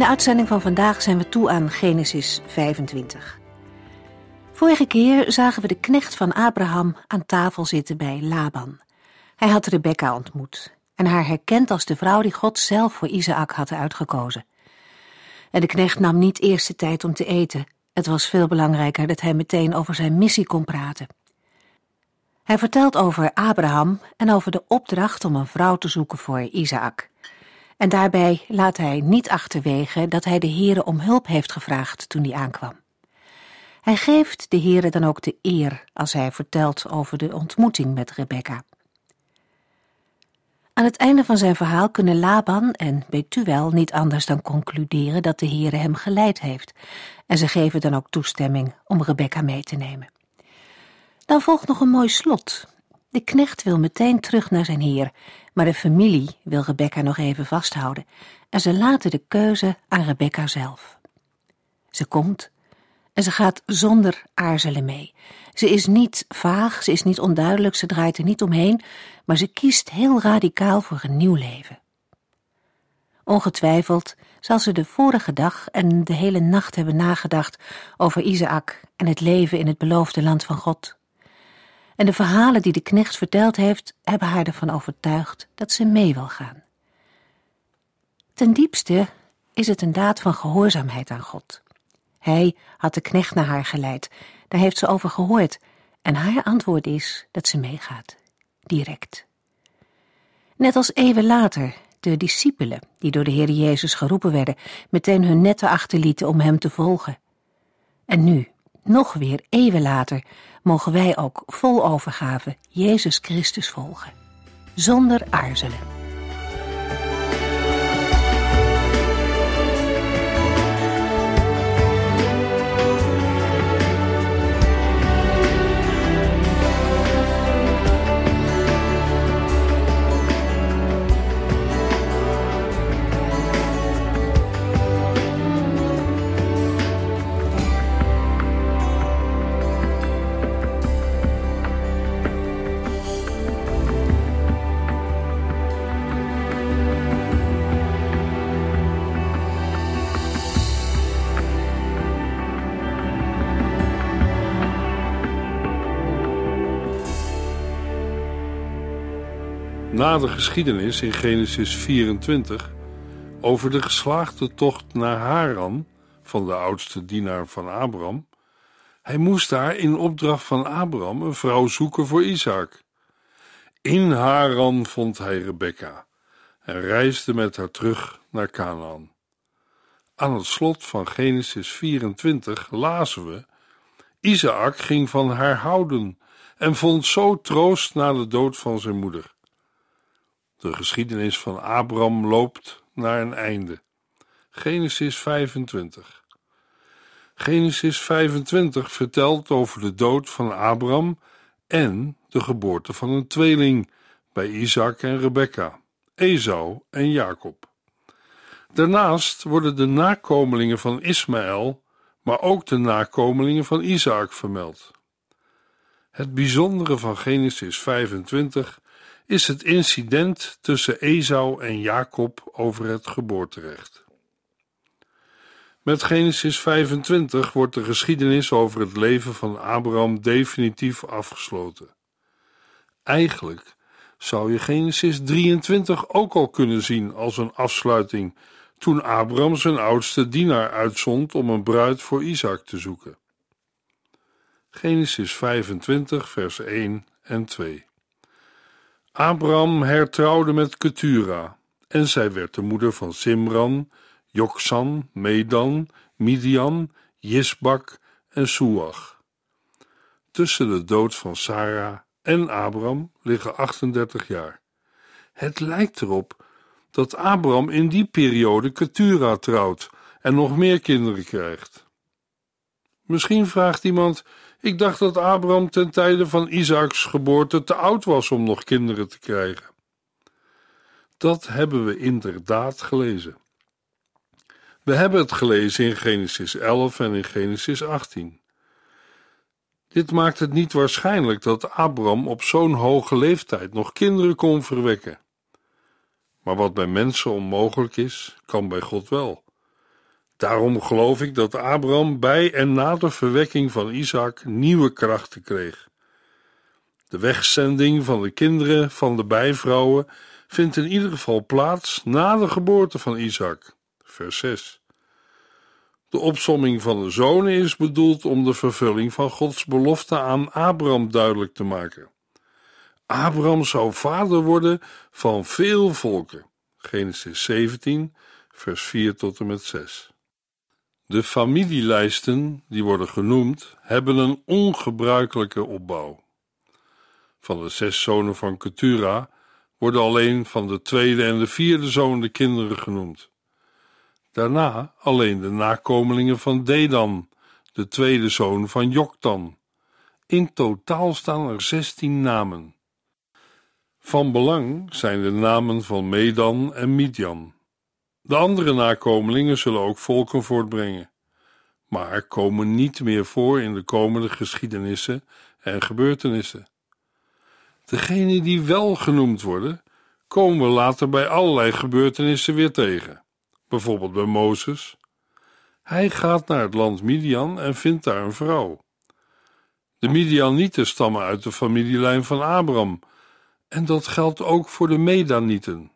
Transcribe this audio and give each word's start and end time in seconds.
De 0.00 0.06
uitzending 0.06 0.48
van 0.48 0.60
vandaag 0.60 1.02
zijn 1.02 1.18
we 1.18 1.28
toe 1.28 1.50
aan 1.50 1.70
Genesis 1.70 2.40
25. 2.46 3.38
Vorige 4.52 4.86
keer 4.86 5.32
zagen 5.32 5.62
we 5.62 5.68
de 5.68 5.80
knecht 5.80 6.14
van 6.14 6.32
Abraham 6.32 6.96
aan 7.06 7.26
tafel 7.26 7.64
zitten 7.64 7.96
bij 7.96 8.18
Laban. 8.22 8.80
Hij 9.36 9.48
had 9.48 9.66
Rebecca 9.66 10.14
ontmoet 10.14 10.76
en 10.94 11.06
haar 11.06 11.26
herkend 11.26 11.70
als 11.70 11.84
de 11.84 11.96
vrouw 11.96 12.22
die 12.22 12.32
God 12.32 12.58
zelf 12.58 12.92
voor 12.92 13.08
Isaac 13.08 13.50
had 13.50 13.72
uitgekozen. 13.72 14.44
En 15.50 15.60
de 15.60 15.66
knecht 15.66 15.98
nam 15.98 16.18
niet 16.18 16.40
eerst 16.40 16.66
de 16.66 16.74
tijd 16.74 17.04
om 17.04 17.14
te 17.14 17.24
eten. 17.24 17.66
Het 17.92 18.06
was 18.06 18.26
veel 18.26 18.46
belangrijker 18.46 19.06
dat 19.06 19.20
hij 19.20 19.34
meteen 19.34 19.74
over 19.74 19.94
zijn 19.94 20.18
missie 20.18 20.46
kon 20.46 20.64
praten. 20.64 21.06
Hij 22.44 22.58
vertelt 22.58 22.96
over 22.96 23.30
Abraham 23.34 24.00
en 24.16 24.30
over 24.30 24.50
de 24.50 24.64
opdracht 24.68 25.24
om 25.24 25.36
een 25.36 25.46
vrouw 25.46 25.76
te 25.76 25.88
zoeken 25.88 26.18
voor 26.18 26.40
Isaac. 26.40 27.09
En 27.80 27.88
daarbij 27.88 28.44
laat 28.48 28.76
hij 28.76 29.00
niet 29.04 29.28
achterwege 29.28 30.08
dat 30.08 30.24
hij 30.24 30.38
de 30.38 30.50
Heere 30.50 30.84
om 30.84 31.00
hulp 31.00 31.26
heeft 31.26 31.52
gevraagd 31.52 32.08
toen 32.08 32.24
hij 32.24 32.32
aankwam. 32.32 32.72
Hij 33.80 33.96
geeft 33.96 34.50
de 34.50 34.60
Heere 34.60 34.90
dan 34.90 35.04
ook 35.04 35.20
de 35.22 35.36
eer 35.42 35.84
als 35.92 36.12
hij 36.12 36.32
vertelt 36.32 36.88
over 36.88 37.18
de 37.18 37.34
ontmoeting 37.34 37.94
met 37.94 38.10
Rebecca. 38.10 38.62
Aan 40.72 40.84
het 40.84 40.96
einde 40.96 41.24
van 41.24 41.36
zijn 41.36 41.56
verhaal 41.56 41.90
kunnen 41.90 42.18
Laban 42.18 42.72
en 42.72 43.02
Betuel 43.08 43.70
niet 43.70 43.92
anders 43.92 44.26
dan 44.26 44.42
concluderen 44.42 45.22
dat 45.22 45.38
de 45.38 45.48
Heere 45.48 45.76
hem 45.76 45.94
geleid 45.94 46.40
heeft, 46.40 46.72
en 47.26 47.38
ze 47.38 47.48
geven 47.48 47.80
dan 47.80 47.94
ook 47.94 48.10
toestemming 48.10 48.74
om 48.86 49.02
Rebecca 49.02 49.42
mee 49.42 49.62
te 49.62 49.76
nemen. 49.76 50.08
Dan 51.26 51.40
volgt 51.40 51.68
nog 51.68 51.80
een 51.80 51.90
mooi 51.90 52.08
slot. 52.08 52.66
De 53.10 53.20
knecht 53.20 53.62
wil 53.62 53.78
meteen 53.78 54.20
terug 54.20 54.50
naar 54.50 54.64
zijn 54.64 54.80
heer, 54.80 55.10
maar 55.52 55.64
de 55.64 55.74
familie 55.74 56.36
wil 56.42 56.62
Rebecca 56.62 57.02
nog 57.02 57.18
even 57.18 57.46
vasthouden 57.46 58.06
en 58.48 58.60
ze 58.60 58.74
laten 58.74 59.10
de 59.10 59.22
keuze 59.28 59.76
aan 59.88 60.04
Rebecca 60.04 60.46
zelf. 60.46 60.98
Ze 61.90 62.06
komt 62.06 62.50
en 63.12 63.22
ze 63.22 63.30
gaat 63.30 63.62
zonder 63.66 64.22
aarzelen 64.34 64.84
mee. 64.84 65.14
Ze 65.54 65.70
is 65.70 65.86
niet 65.86 66.24
vaag, 66.28 66.82
ze 66.82 66.92
is 66.92 67.02
niet 67.02 67.20
onduidelijk, 67.20 67.74
ze 67.74 67.86
draait 67.86 68.18
er 68.18 68.24
niet 68.24 68.42
omheen, 68.42 68.80
maar 69.24 69.36
ze 69.36 69.46
kiest 69.46 69.90
heel 69.90 70.20
radicaal 70.20 70.80
voor 70.80 71.00
een 71.02 71.16
nieuw 71.16 71.34
leven. 71.34 71.78
Ongetwijfeld 73.24 74.14
zal 74.40 74.58
ze 74.58 74.72
de 74.72 74.84
vorige 74.84 75.32
dag 75.32 75.68
en 75.68 76.04
de 76.04 76.14
hele 76.14 76.40
nacht 76.40 76.76
hebben 76.76 76.96
nagedacht 76.96 77.62
over 77.96 78.22
Isaac 78.22 78.80
en 78.96 79.06
het 79.06 79.20
leven 79.20 79.58
in 79.58 79.66
het 79.66 79.78
beloofde 79.78 80.22
land 80.22 80.44
van 80.44 80.56
God. 80.56 80.98
En 82.00 82.06
de 82.06 82.12
verhalen 82.12 82.62
die 82.62 82.72
de 82.72 82.80
knecht 82.80 83.16
verteld 83.16 83.56
heeft, 83.56 83.94
hebben 84.02 84.28
haar 84.28 84.46
ervan 84.46 84.70
overtuigd 84.70 85.48
dat 85.54 85.72
ze 85.72 85.84
mee 85.84 86.14
wil 86.14 86.28
gaan. 86.28 86.62
Ten 88.34 88.52
diepste 88.52 89.08
is 89.54 89.66
het 89.66 89.82
een 89.82 89.92
daad 89.92 90.20
van 90.20 90.34
gehoorzaamheid 90.34 91.10
aan 91.10 91.20
God. 91.20 91.62
Hij 92.18 92.54
had 92.76 92.94
de 92.94 93.00
knecht 93.00 93.34
naar 93.34 93.44
haar 93.44 93.64
geleid, 93.64 94.10
daar 94.48 94.60
heeft 94.60 94.78
ze 94.78 94.86
over 94.86 95.10
gehoord, 95.10 95.58
en 96.02 96.14
haar 96.14 96.42
antwoord 96.42 96.86
is 96.86 97.26
dat 97.30 97.48
ze 97.48 97.58
meegaat, 97.58 98.16
direct. 98.62 99.26
Net 100.56 100.76
als 100.76 100.94
eeuwen 100.94 101.26
later 101.26 101.74
de 102.00 102.16
discipelen, 102.16 102.80
die 102.98 103.10
door 103.10 103.24
de 103.24 103.30
Heer 103.30 103.50
Jezus 103.50 103.94
geroepen 103.94 104.32
werden, 104.32 104.56
meteen 104.90 105.24
hun 105.24 105.40
netten 105.40 105.68
achterlieten 105.68 106.28
om 106.28 106.40
hem 106.40 106.58
te 106.58 106.70
volgen. 106.70 107.18
En 108.04 108.24
nu, 108.24 108.48
nog 108.82 109.12
weer 109.12 109.44
eeuwen 109.48 109.82
later, 109.82 110.24
mogen 110.62 110.92
wij 110.92 111.16
ook 111.16 111.42
vol 111.46 111.86
overgave 111.86 112.56
Jezus 112.68 113.18
Christus 113.22 113.68
volgen, 113.68 114.12
zonder 114.74 115.22
aarzelen. 115.30 115.99
Na 160.00 160.18
de 160.18 160.28
geschiedenis 160.28 161.02
in 161.02 161.12
Genesis 161.12 161.76
24 161.76 162.70
over 163.40 163.70
de 163.70 163.82
geslaagde 163.82 164.54
tocht 164.54 164.94
naar 164.94 165.16
Haran 165.16 165.86
van 166.22 166.46
de 166.46 166.54
oudste 166.54 167.04
dienaar 167.04 167.46
van 167.46 167.68
Abraham, 167.68 168.26
hij 169.02 169.16
moest 169.16 169.50
daar 169.50 169.76
in 169.76 169.96
opdracht 169.96 170.44
van 170.44 170.66
Abraham 170.66 171.22
een 171.22 171.34
vrouw 171.34 171.66
zoeken 171.66 172.06
voor 172.06 172.24
Isaac. 172.24 172.82
In 173.80 174.10
Haran 174.10 174.86
vond 174.86 175.18
hij 175.18 175.38
Rebekka 175.38 176.06
en 176.60 176.80
reisde 176.80 177.34
met 177.34 177.56
haar 177.56 177.70
terug 177.70 178.20
naar 178.30 178.50
Canaan. 178.50 179.10
Aan 180.14 180.34
het 180.34 180.46
slot 180.46 180.84
van 180.84 181.08
Genesis 181.08 181.68
24 181.72 182.70
lazen 182.70 183.26
we: 183.26 183.44
Isaac 184.20 184.78
ging 184.78 185.10
van 185.10 185.30
haar 185.30 185.56
houden 185.56 186.18
en 186.56 186.74
vond 186.74 187.06
zo 187.06 187.40
troost 187.40 187.94
na 187.94 188.12
de 188.12 188.26
dood 188.26 188.56
van 188.56 188.80
zijn 188.80 188.98
moeder. 188.98 189.38
De 190.60 190.72
geschiedenis 190.72 191.38
van 191.38 191.62
Abraham 191.62 192.26
loopt 192.26 192.82
naar 192.94 193.20
een 193.20 193.34
einde. 193.34 193.80
Genesis 194.50 195.18
25. 195.18 196.24
Genesis 197.34 198.00
25 198.00 198.92
vertelt 198.92 199.50
over 199.50 199.80
de 199.80 199.94
dood 199.94 200.30
van 200.30 200.56
Abraham 200.56 201.18
en 201.66 202.16
de 202.28 202.40
geboorte 202.40 202.92
van 202.92 203.10
een 203.10 203.26
tweeling 203.26 203.90
bij 204.32 204.48
Isaac 204.48 205.02
en 205.02 205.18
Rebekka, 205.18 205.80
Esau 206.14 206.80
en 206.90 207.10
Jacob. 207.10 207.68
Daarnaast 208.72 209.42
worden 209.42 209.76
de 209.76 209.86
nakomelingen 209.86 210.78
van 210.78 211.02
Ismaël, 211.02 211.82
maar 212.22 212.40
ook 212.40 212.66
de 212.66 212.76
nakomelingen 212.76 213.64
van 213.64 213.82
Isaac 213.82 214.32
vermeld. 214.32 214.90
Het 216.10 216.34
bijzondere 216.34 216.98
van 216.98 217.16
Genesis 217.16 217.78
25 217.78 218.80
is 219.30 219.46
het 219.46 219.62
incident 219.62 220.58
tussen 220.60 221.00
Esau 221.00 221.62
en 221.62 221.80
Jacob 221.80 222.50
over 222.52 222.84
het 222.84 223.06
geboorterecht. 223.06 224.04
Met 225.82 226.02
Genesis 226.02 226.60
25 226.60 227.52
wordt 227.52 227.74
de 227.74 227.84
geschiedenis 227.84 228.52
over 228.52 228.80
het 228.80 228.96
leven 228.96 229.34
van 229.34 229.60
Abraham 229.60 230.20
definitief 230.20 231.04
afgesloten. 231.04 231.88
Eigenlijk 233.02 233.76
zou 234.18 234.52
je 234.52 234.58
Genesis 234.58 235.20
23 235.24 236.08
ook 236.08 236.34
al 236.34 236.48
kunnen 236.48 236.82
zien 236.82 237.14
als 237.14 237.36
een 237.36 237.54
afsluiting 237.54 238.36
toen 238.78 239.02
Abraham 239.02 239.56
zijn 239.56 239.78
oudste 239.78 240.28
dienaar 240.28 240.70
uitzond 240.70 241.34
om 241.34 241.50
een 241.50 241.62
bruid 241.62 242.02
voor 242.02 242.24
Isaac 242.24 242.64
te 242.64 242.78
zoeken. 242.78 243.16
Genesis 244.70 245.32
25, 245.32 246.28
vers 246.28 246.58
1 246.60 247.06
en 247.22 247.44
2. 247.44 247.88
Abraham 249.20 249.82
hertrouwde 249.82 250.52
met 250.52 250.76
Ketura 250.76 251.58
en 251.88 252.08
zij 252.08 252.32
werd 252.32 252.54
de 252.54 252.60
moeder 252.62 252.92
van 252.92 253.12
Simran, 253.12 253.90
Joksan, 254.26 255.08
Medan, 255.12 255.88
Midian, 256.16 256.90
Jisbak 257.18 257.98
en 258.28 258.48
Suach. 258.48 259.22
Tussen 260.30 260.68
de 260.68 260.84
dood 260.84 261.14
van 261.14 261.36
Sarah 261.36 261.98
en 262.22 262.48
Abraham 262.48 263.12
liggen 263.22 263.56
38 263.56 264.28
jaar. 264.28 264.60
Het 265.32 265.60
lijkt 265.60 266.00
erop 266.00 266.44
dat 266.90 267.16
Abraham 267.16 267.68
in 267.68 267.88
die 267.88 268.04
periode 268.04 268.70
Ketura 268.70 269.36
trouwt 269.36 269.90
en 270.20 270.34
nog 270.34 270.56
meer 270.56 270.80
kinderen 270.80 271.24
krijgt. 271.24 271.86
Misschien 273.02 273.46
vraagt 273.46 273.84
iemand: 273.84 274.24
Ik 274.60 274.78
dacht 274.78 274.98
dat 274.98 275.16
Abraham 275.16 275.70
ten 275.70 275.90
tijde 275.90 276.26
van 276.26 276.48
Isaaks 276.48 277.04
geboorte 277.04 277.64
te 277.64 277.74
oud 277.74 278.04
was 278.04 278.30
om 278.30 278.42
nog 278.42 278.64
kinderen 278.64 279.08
te 279.08 279.18
krijgen. 279.18 279.66
Dat 281.16 281.46
hebben 281.46 281.84
we 281.84 281.98
inderdaad 281.98 282.82
gelezen. 282.82 283.36
We 284.82 284.94
hebben 284.94 285.20
het 285.20 285.32
gelezen 285.32 285.84
in 285.84 285.96
Genesis 285.96 286.56
11 286.56 287.00
en 287.00 287.14
in 287.14 287.24
Genesis 287.24 287.82
18. 287.82 288.40
Dit 289.88 290.12
maakt 290.12 290.38
het 290.38 290.52
niet 290.52 290.72
waarschijnlijk 290.72 291.42
dat 291.42 291.70
Abraham 291.70 292.28
op 292.28 292.42
zo'n 292.42 292.72
hoge 292.72 293.16
leeftijd 293.16 293.72
nog 293.74 293.92
kinderen 293.92 294.34
kon 294.34 294.62
verwekken. 294.62 295.18
Maar 296.42 296.56
wat 296.56 296.74
bij 296.74 296.86
mensen 296.86 297.30
onmogelijk 297.30 297.96
is, 297.96 298.36
kan 298.44 298.68
bij 298.68 298.80
God 298.80 299.08
wel. 299.08 299.44
Daarom 300.40 300.82
geloof 300.82 301.22
ik 301.22 301.34
dat 301.34 301.54
Abraham 301.54 302.20
bij 302.20 302.54
en 302.54 302.72
na 302.72 302.96
de 302.96 303.10
verwekking 303.10 303.72
van 303.72 303.90
Isaac 303.90 304.44
nieuwe 304.44 304.92
krachten 304.92 305.42
kreeg. 305.42 305.88
De 307.08 307.18
wegzending 307.18 308.04
van 308.04 308.22
de 308.22 308.30
kinderen 308.30 308.90
van 308.90 309.16
de 309.16 309.24
bijvrouwen 309.24 310.06
vindt 310.46 310.76
in 310.76 310.86
ieder 310.86 311.10
geval 311.10 311.44
plaats 311.46 312.00
na 312.04 312.36
de 312.36 312.48
geboorte 312.48 312.98
van 312.98 313.16
Isaac. 313.16 313.74
Vers 314.02 314.38
6. 314.38 314.80
De 316.08 316.18
opsomming 316.18 316.82
van 316.82 317.02
de 317.04 317.10
zonen 317.10 317.52
is 317.52 317.76
bedoeld 317.76 318.24
om 318.24 318.44
de 318.44 318.54
vervulling 318.54 319.12
van 319.12 319.30
Gods 319.30 319.64
belofte 319.64 320.18
aan 320.18 320.52
Abraham 320.52 321.10
duidelijk 321.10 321.54
te 321.54 321.64
maken. 321.64 322.10
Abraham 323.06 323.64
zou 323.64 323.92
vader 323.92 324.40
worden 324.40 324.80
van 325.10 325.44
veel 325.44 325.94
volken. 325.94 326.46
Genesis 326.76 327.42
17, 327.42 328.14
vers 328.50 328.82
4 328.82 329.16
tot 329.16 329.38
en 329.38 329.46
met 329.46 329.62
6. 329.62 330.09
De 331.10 331.22
familielijsten, 331.22 332.64
die 332.68 332.84
worden 332.84 333.08
genoemd, 333.08 333.76
hebben 333.80 334.16
een 334.16 334.42
ongebruikelijke 334.46 335.64
opbouw. 335.64 336.20
Van 337.40 337.62
de 337.62 337.68
zes 337.68 338.02
zonen 338.02 338.36
van 338.36 338.56
Ketura 338.56 339.30
worden 339.78 340.00
alleen 340.00 340.46
van 340.46 340.68
de 340.68 340.82
tweede 340.82 341.24
en 341.24 341.38
de 341.38 341.46
vierde 341.46 341.90
zoon 341.90 342.20
de 342.20 342.28
kinderen 342.28 342.78
genoemd. 342.78 343.30
Daarna 344.32 344.94
alleen 344.98 345.40
de 345.40 345.50
nakomelingen 345.50 346.38
van 346.38 346.64
Dedan, 346.64 347.28
de 347.72 347.88
tweede 347.88 348.28
zoon 348.28 348.68
van 348.68 348.90
Joktan. 348.90 349.56
In 350.26 350.52
totaal 350.52 351.14
staan 351.14 351.48
er 351.48 351.62
zestien 351.62 352.20
namen. 352.20 352.74
Van 353.98 354.32
belang 354.32 354.94
zijn 354.94 355.22
de 355.22 355.32
namen 355.32 355.82
van 355.82 356.08
Medan 356.08 356.74
en 356.74 356.94
Midian. 356.94 357.54
De 358.22 358.36
andere 358.36 358.72
nakomelingen 358.72 359.58
zullen 359.58 359.80
ook 359.80 359.98
volken 359.98 360.42
voortbrengen, 360.42 361.10
maar 361.88 362.22
komen 362.22 362.74
niet 362.74 363.00
meer 363.00 363.24
voor 363.24 363.60
in 363.60 363.74
de 363.74 363.82
komende 363.82 364.28
geschiedenissen 364.28 365.24
en 365.60 365.82
gebeurtenissen. 365.82 366.66
Degenen 367.84 368.42
die 368.42 368.62
wel 368.62 368.94
genoemd 368.94 369.42
worden, 369.42 369.82
komen 370.28 370.66
we 370.66 370.72
later 370.72 371.08
bij 371.08 371.28
allerlei 371.28 371.72
gebeurtenissen 371.72 372.54
weer 372.54 372.72
tegen. 372.72 373.24
Bijvoorbeeld 373.68 374.12
bij 374.12 374.24
Mozes. 374.24 374.96
Hij 375.82 376.10
gaat 376.10 376.48
naar 376.48 376.62
het 376.62 376.74
land 376.74 377.02
Midian 377.02 377.60
en 377.60 377.74
vindt 377.74 378.04
daar 378.04 378.24
een 378.24 378.32
vrouw. 378.32 378.84
De 379.98 380.08
Midianieten 380.08 380.86
stammen 380.86 381.22
uit 381.22 381.42
de 381.42 381.52
familielijn 381.52 382.24
van 382.24 382.42
Abraham, 382.42 383.00
en 383.68 383.84
dat 383.84 384.06
geldt 384.06 384.42
ook 384.42 384.68
voor 384.68 384.88
de 384.88 384.98
Medanieten. 384.98 385.90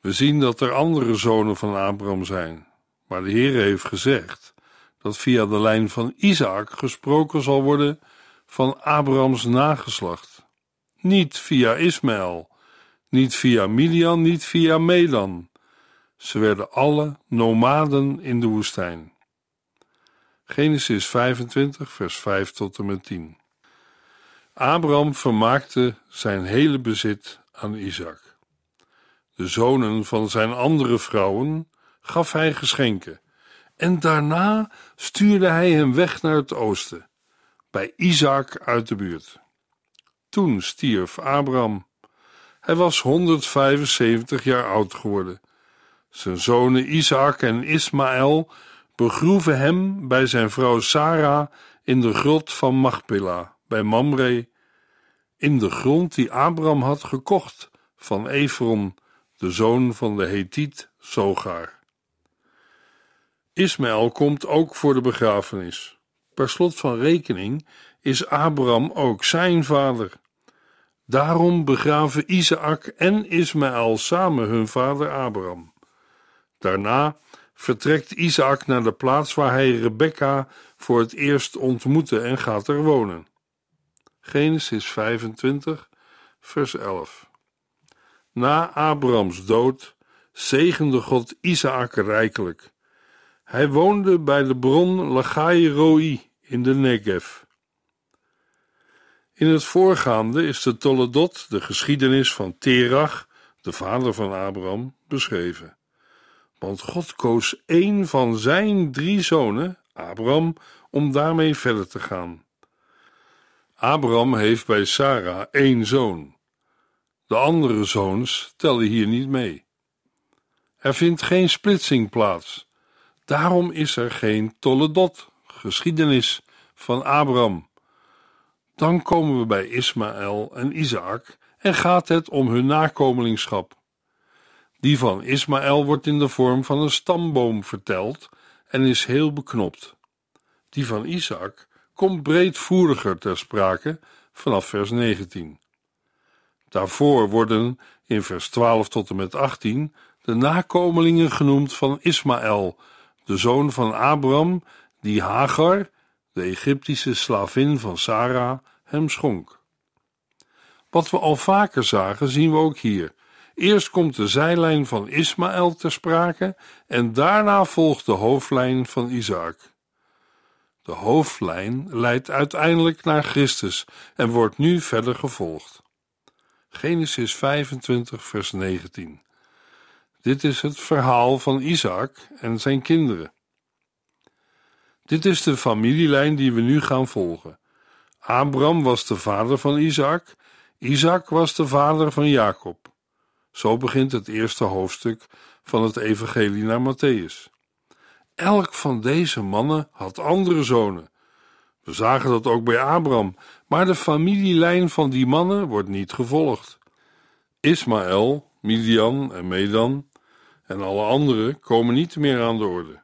We 0.00 0.12
zien 0.12 0.40
dat 0.40 0.60
er 0.60 0.72
andere 0.72 1.14
zonen 1.14 1.56
van 1.56 1.76
Abraham 1.76 2.24
zijn, 2.24 2.66
maar 3.06 3.22
de 3.22 3.30
Heer 3.30 3.62
heeft 3.62 3.84
gezegd 3.84 4.54
dat 5.02 5.18
via 5.18 5.46
de 5.46 5.60
lijn 5.60 5.88
van 5.88 6.14
Isaac 6.16 6.70
gesproken 6.70 7.42
zal 7.42 7.62
worden 7.62 8.00
van 8.46 8.82
Abrahams 8.82 9.44
nageslacht. 9.44 10.46
Niet 11.00 11.38
via 11.38 11.74
Ismaël, 11.74 12.48
niet 13.08 13.34
via 13.34 13.66
Midian, 13.66 14.22
niet 14.22 14.44
via 14.44 14.78
Medan. 14.78 15.48
Ze 16.16 16.38
werden 16.38 16.72
alle 16.72 17.16
nomaden 17.26 18.20
in 18.20 18.40
de 18.40 18.46
woestijn. 18.46 19.12
Genesis 20.44 21.06
25, 21.06 21.90
vers 21.92 22.16
5 22.16 22.50
tot 22.50 22.78
en 22.78 22.86
met 22.86 23.04
10. 23.04 23.36
Abraham 24.54 25.14
vermaakte 25.14 25.94
zijn 26.08 26.44
hele 26.44 26.78
bezit 26.78 27.40
aan 27.52 27.74
Isaac. 27.74 28.27
De 29.38 29.46
zonen 29.46 30.04
van 30.04 30.28
zijn 30.28 30.52
andere 30.52 30.98
vrouwen 30.98 31.68
gaf 32.00 32.32
hij 32.32 32.54
geschenken, 32.54 33.20
en 33.76 34.00
daarna 34.00 34.70
stuurde 34.96 35.46
hij 35.46 35.70
hem 35.70 35.94
weg 35.94 36.22
naar 36.22 36.34
het 36.34 36.54
oosten, 36.54 37.08
bij 37.70 37.92
Isaac 37.96 38.60
uit 38.64 38.88
de 38.88 38.94
buurt. 38.94 39.40
Toen 40.28 40.62
stierf 40.62 41.18
Abraham. 41.18 41.86
Hij 42.60 42.74
was 42.74 43.00
175 43.00 44.44
jaar 44.44 44.66
oud 44.66 44.94
geworden. 44.94 45.40
Zijn 46.10 46.38
zonen 46.38 46.94
Isaac 46.94 47.42
en 47.42 47.64
Ismaël 47.64 48.50
begroeven 48.94 49.58
hem 49.58 50.08
bij 50.08 50.26
zijn 50.26 50.50
vrouw 50.50 50.80
Sarah 50.80 51.46
in 51.82 52.00
de 52.00 52.14
grot 52.14 52.52
van 52.52 52.74
Machpelah 52.74 53.46
bij 53.68 53.82
Mamre, 53.82 54.48
in 55.36 55.58
de 55.58 55.70
grond 55.70 56.14
die 56.14 56.32
Abraham 56.32 56.82
had 56.82 57.04
gekocht 57.04 57.70
van 57.96 58.28
Efron, 58.28 58.94
de 59.38 59.50
zoon 59.50 59.94
van 59.94 60.16
de 60.16 60.26
Hethiet 60.26 60.90
Sogar. 60.98 61.78
Ismaël 63.52 64.10
komt 64.10 64.46
ook 64.46 64.74
voor 64.74 64.94
de 64.94 65.00
begrafenis. 65.00 65.98
Per 66.34 66.48
slot 66.48 66.74
van 66.76 66.98
rekening 66.98 67.66
is 68.00 68.26
Abraham 68.26 68.90
ook 68.94 69.24
zijn 69.24 69.64
vader. 69.64 70.12
Daarom 71.04 71.64
begraven 71.64 72.34
Isaac 72.34 72.86
en 72.86 73.30
Ismaël 73.30 73.98
samen 73.98 74.48
hun 74.48 74.68
vader 74.68 75.10
Abraham. 75.10 75.72
Daarna 76.58 77.16
vertrekt 77.54 78.10
Isaac 78.10 78.66
naar 78.66 78.82
de 78.82 78.92
plaats 78.92 79.34
waar 79.34 79.52
hij 79.52 79.70
Rebekka 79.70 80.48
voor 80.76 81.00
het 81.00 81.12
eerst 81.12 81.56
ontmoette 81.56 82.20
en 82.20 82.38
gaat 82.38 82.68
er 82.68 82.82
wonen. 82.82 83.26
Genesis 84.20 84.86
25, 84.86 85.88
vers 86.40 86.76
11. 86.76 87.27
Na 88.38 88.70
Abrahams 88.74 89.44
dood 89.44 89.96
zegende 90.32 91.00
God 91.00 91.34
Isaac 91.40 91.94
rijkelijk. 91.94 92.72
Hij 93.44 93.68
woonde 93.68 94.18
bij 94.18 94.42
de 94.42 94.56
bron 94.56 95.00
Lachai 95.00 95.68
Roi 95.68 96.30
in 96.40 96.62
de 96.62 96.74
Negev. 96.74 97.42
In 99.34 99.48
het 99.48 99.64
voorgaande 99.64 100.46
is 100.46 100.62
de 100.62 100.76
Toledot, 100.76 101.46
de 101.48 101.60
geschiedenis 101.60 102.34
van 102.34 102.58
Terach, 102.58 103.28
de 103.60 103.72
vader 103.72 104.14
van 104.14 104.32
Abraham, 104.32 104.94
beschreven. 105.08 105.76
Want 106.58 106.80
God 106.80 107.14
koos 107.14 107.62
één 107.66 108.08
van 108.08 108.36
zijn 108.36 108.92
drie 108.92 109.20
zonen, 109.20 109.78
Abraham, 109.92 110.56
om 110.90 111.12
daarmee 111.12 111.54
verder 111.54 111.88
te 111.88 111.98
gaan. 111.98 112.44
Abraham 113.74 114.34
heeft 114.34 114.66
bij 114.66 114.84
Sarah 114.84 115.46
één 115.50 115.86
zoon. 115.86 116.36
De 117.28 117.36
andere 117.36 117.84
zoons 117.84 118.52
tellen 118.56 118.86
hier 118.86 119.06
niet 119.06 119.28
mee. 119.28 119.64
Er 120.78 120.94
vindt 120.94 121.22
geen 121.22 121.48
splitsing 121.48 122.10
plaats. 122.10 122.68
Daarom 123.24 123.70
is 123.70 123.96
er 123.96 124.10
geen 124.10 124.54
Toledot, 124.58 125.28
geschiedenis 125.46 126.40
van 126.74 127.04
Abraham. 127.04 127.68
Dan 128.74 129.02
komen 129.02 129.38
we 129.38 129.46
bij 129.46 129.66
Ismaël 129.66 130.50
en 130.54 130.78
Isaac 130.78 131.38
en 131.58 131.74
gaat 131.74 132.08
het 132.08 132.28
om 132.28 132.48
hun 132.48 132.66
nakomelingschap. 132.66 133.74
Die 134.80 134.98
van 134.98 135.22
Ismaël 135.22 135.84
wordt 135.84 136.06
in 136.06 136.18
de 136.18 136.28
vorm 136.28 136.64
van 136.64 136.78
een 136.78 136.90
stamboom 136.90 137.64
verteld 137.64 138.28
en 138.68 138.82
is 138.82 139.04
heel 139.04 139.32
beknopt. 139.32 139.96
Die 140.68 140.86
van 140.86 141.04
Isaac 141.04 141.68
komt 141.94 142.22
breedvoeriger 142.22 143.18
ter 143.18 143.38
sprake 143.38 144.00
vanaf 144.32 144.66
vers 144.66 144.90
19. 144.90 145.58
Daarvoor 146.68 147.28
worden 147.28 147.78
in 148.06 148.22
vers 148.22 148.48
12 148.48 148.88
tot 148.88 149.10
en 149.10 149.16
met 149.16 149.34
18 149.34 149.94
de 150.22 150.34
nakomelingen 150.34 151.30
genoemd 151.30 151.74
van 151.74 151.98
Ismaël, 152.00 152.76
de 153.24 153.36
zoon 153.36 153.72
van 153.72 153.94
Abraham, 153.94 154.62
die 155.00 155.22
Hagar, 155.22 155.90
de 156.32 156.42
Egyptische 156.42 157.14
slavin 157.14 157.78
van 157.78 157.98
Sarah, 157.98 158.58
hem 158.84 159.08
schonk. 159.08 159.60
Wat 160.90 161.10
we 161.10 161.18
al 161.18 161.36
vaker 161.36 161.84
zagen, 161.84 162.28
zien 162.28 162.50
we 162.50 162.56
ook 162.56 162.78
hier. 162.78 163.14
Eerst 163.54 163.90
komt 163.90 164.16
de 164.16 164.26
zijlijn 164.26 164.86
van 164.86 165.08
Ismaël 165.08 165.74
ter 165.74 165.92
sprake 165.92 166.56
en 166.86 167.12
daarna 167.12 167.64
volgt 167.64 168.06
de 168.06 168.12
hoofdlijn 168.12 168.86
van 168.86 169.10
Isaac. 169.10 169.56
De 170.82 170.92
hoofdlijn 170.92 171.86
leidt 171.90 172.30
uiteindelijk 172.30 173.04
naar 173.04 173.22
Christus 173.22 173.84
en 174.14 174.28
wordt 174.28 174.58
nu 174.58 174.80
verder 174.80 175.14
gevolgd. 175.14 175.82
Genesis 176.70 177.34
25, 177.34 178.24
vers 178.24 178.52
19. 178.52 179.20
Dit 180.20 180.44
is 180.44 180.60
het 180.60 180.80
verhaal 180.80 181.38
van 181.38 181.60
Isaac 181.60 182.28
en 182.40 182.60
zijn 182.60 182.82
kinderen. 182.82 183.32
Dit 185.04 185.24
is 185.24 185.42
de 185.42 185.56
familielijn 185.56 186.36
die 186.36 186.52
we 186.52 186.60
nu 186.60 186.80
gaan 186.80 187.08
volgen. 187.08 187.58
Abraham 188.18 188.82
was 188.82 189.06
de 189.06 189.16
vader 189.16 189.58
van 189.58 189.78
Isaac, 189.78 190.36
Isaac 190.78 191.28
was 191.28 191.54
de 191.54 191.66
vader 191.66 192.12
van 192.12 192.28
Jacob. 192.28 192.92
Zo 193.52 193.76
begint 193.76 194.12
het 194.12 194.28
eerste 194.28 194.64
hoofdstuk 194.64 195.26
van 195.62 195.82
het 195.82 195.96
Evangelie 195.96 196.64
naar 196.64 196.94
Matthäus. 196.94 197.52
Elk 198.34 198.74
van 198.74 199.00
deze 199.00 199.42
mannen 199.42 199.88
had 199.90 200.18
andere 200.18 200.62
zonen. 200.62 201.10
We 201.82 201.92
zagen 201.92 202.30
dat 202.30 202.46
ook 202.46 202.64
bij 202.64 202.80
Abraham, 202.80 203.36
maar 203.68 203.86
de 203.86 203.94
familielijn 203.94 204.88
van 204.88 205.10
die 205.10 205.26
mannen 205.26 205.66
wordt 205.66 205.88
niet 205.88 206.12
gevolgd. 206.12 206.78
Ismaël, 207.60 208.50
Midian 208.60 209.34
en 209.34 209.48
Medan 209.48 210.08
en 210.66 210.80
alle 210.80 211.02
anderen 211.02 211.60
komen 211.60 211.94
niet 211.94 212.16
meer 212.16 212.42
aan 212.42 212.58
de 212.58 212.64
orde. 212.64 213.02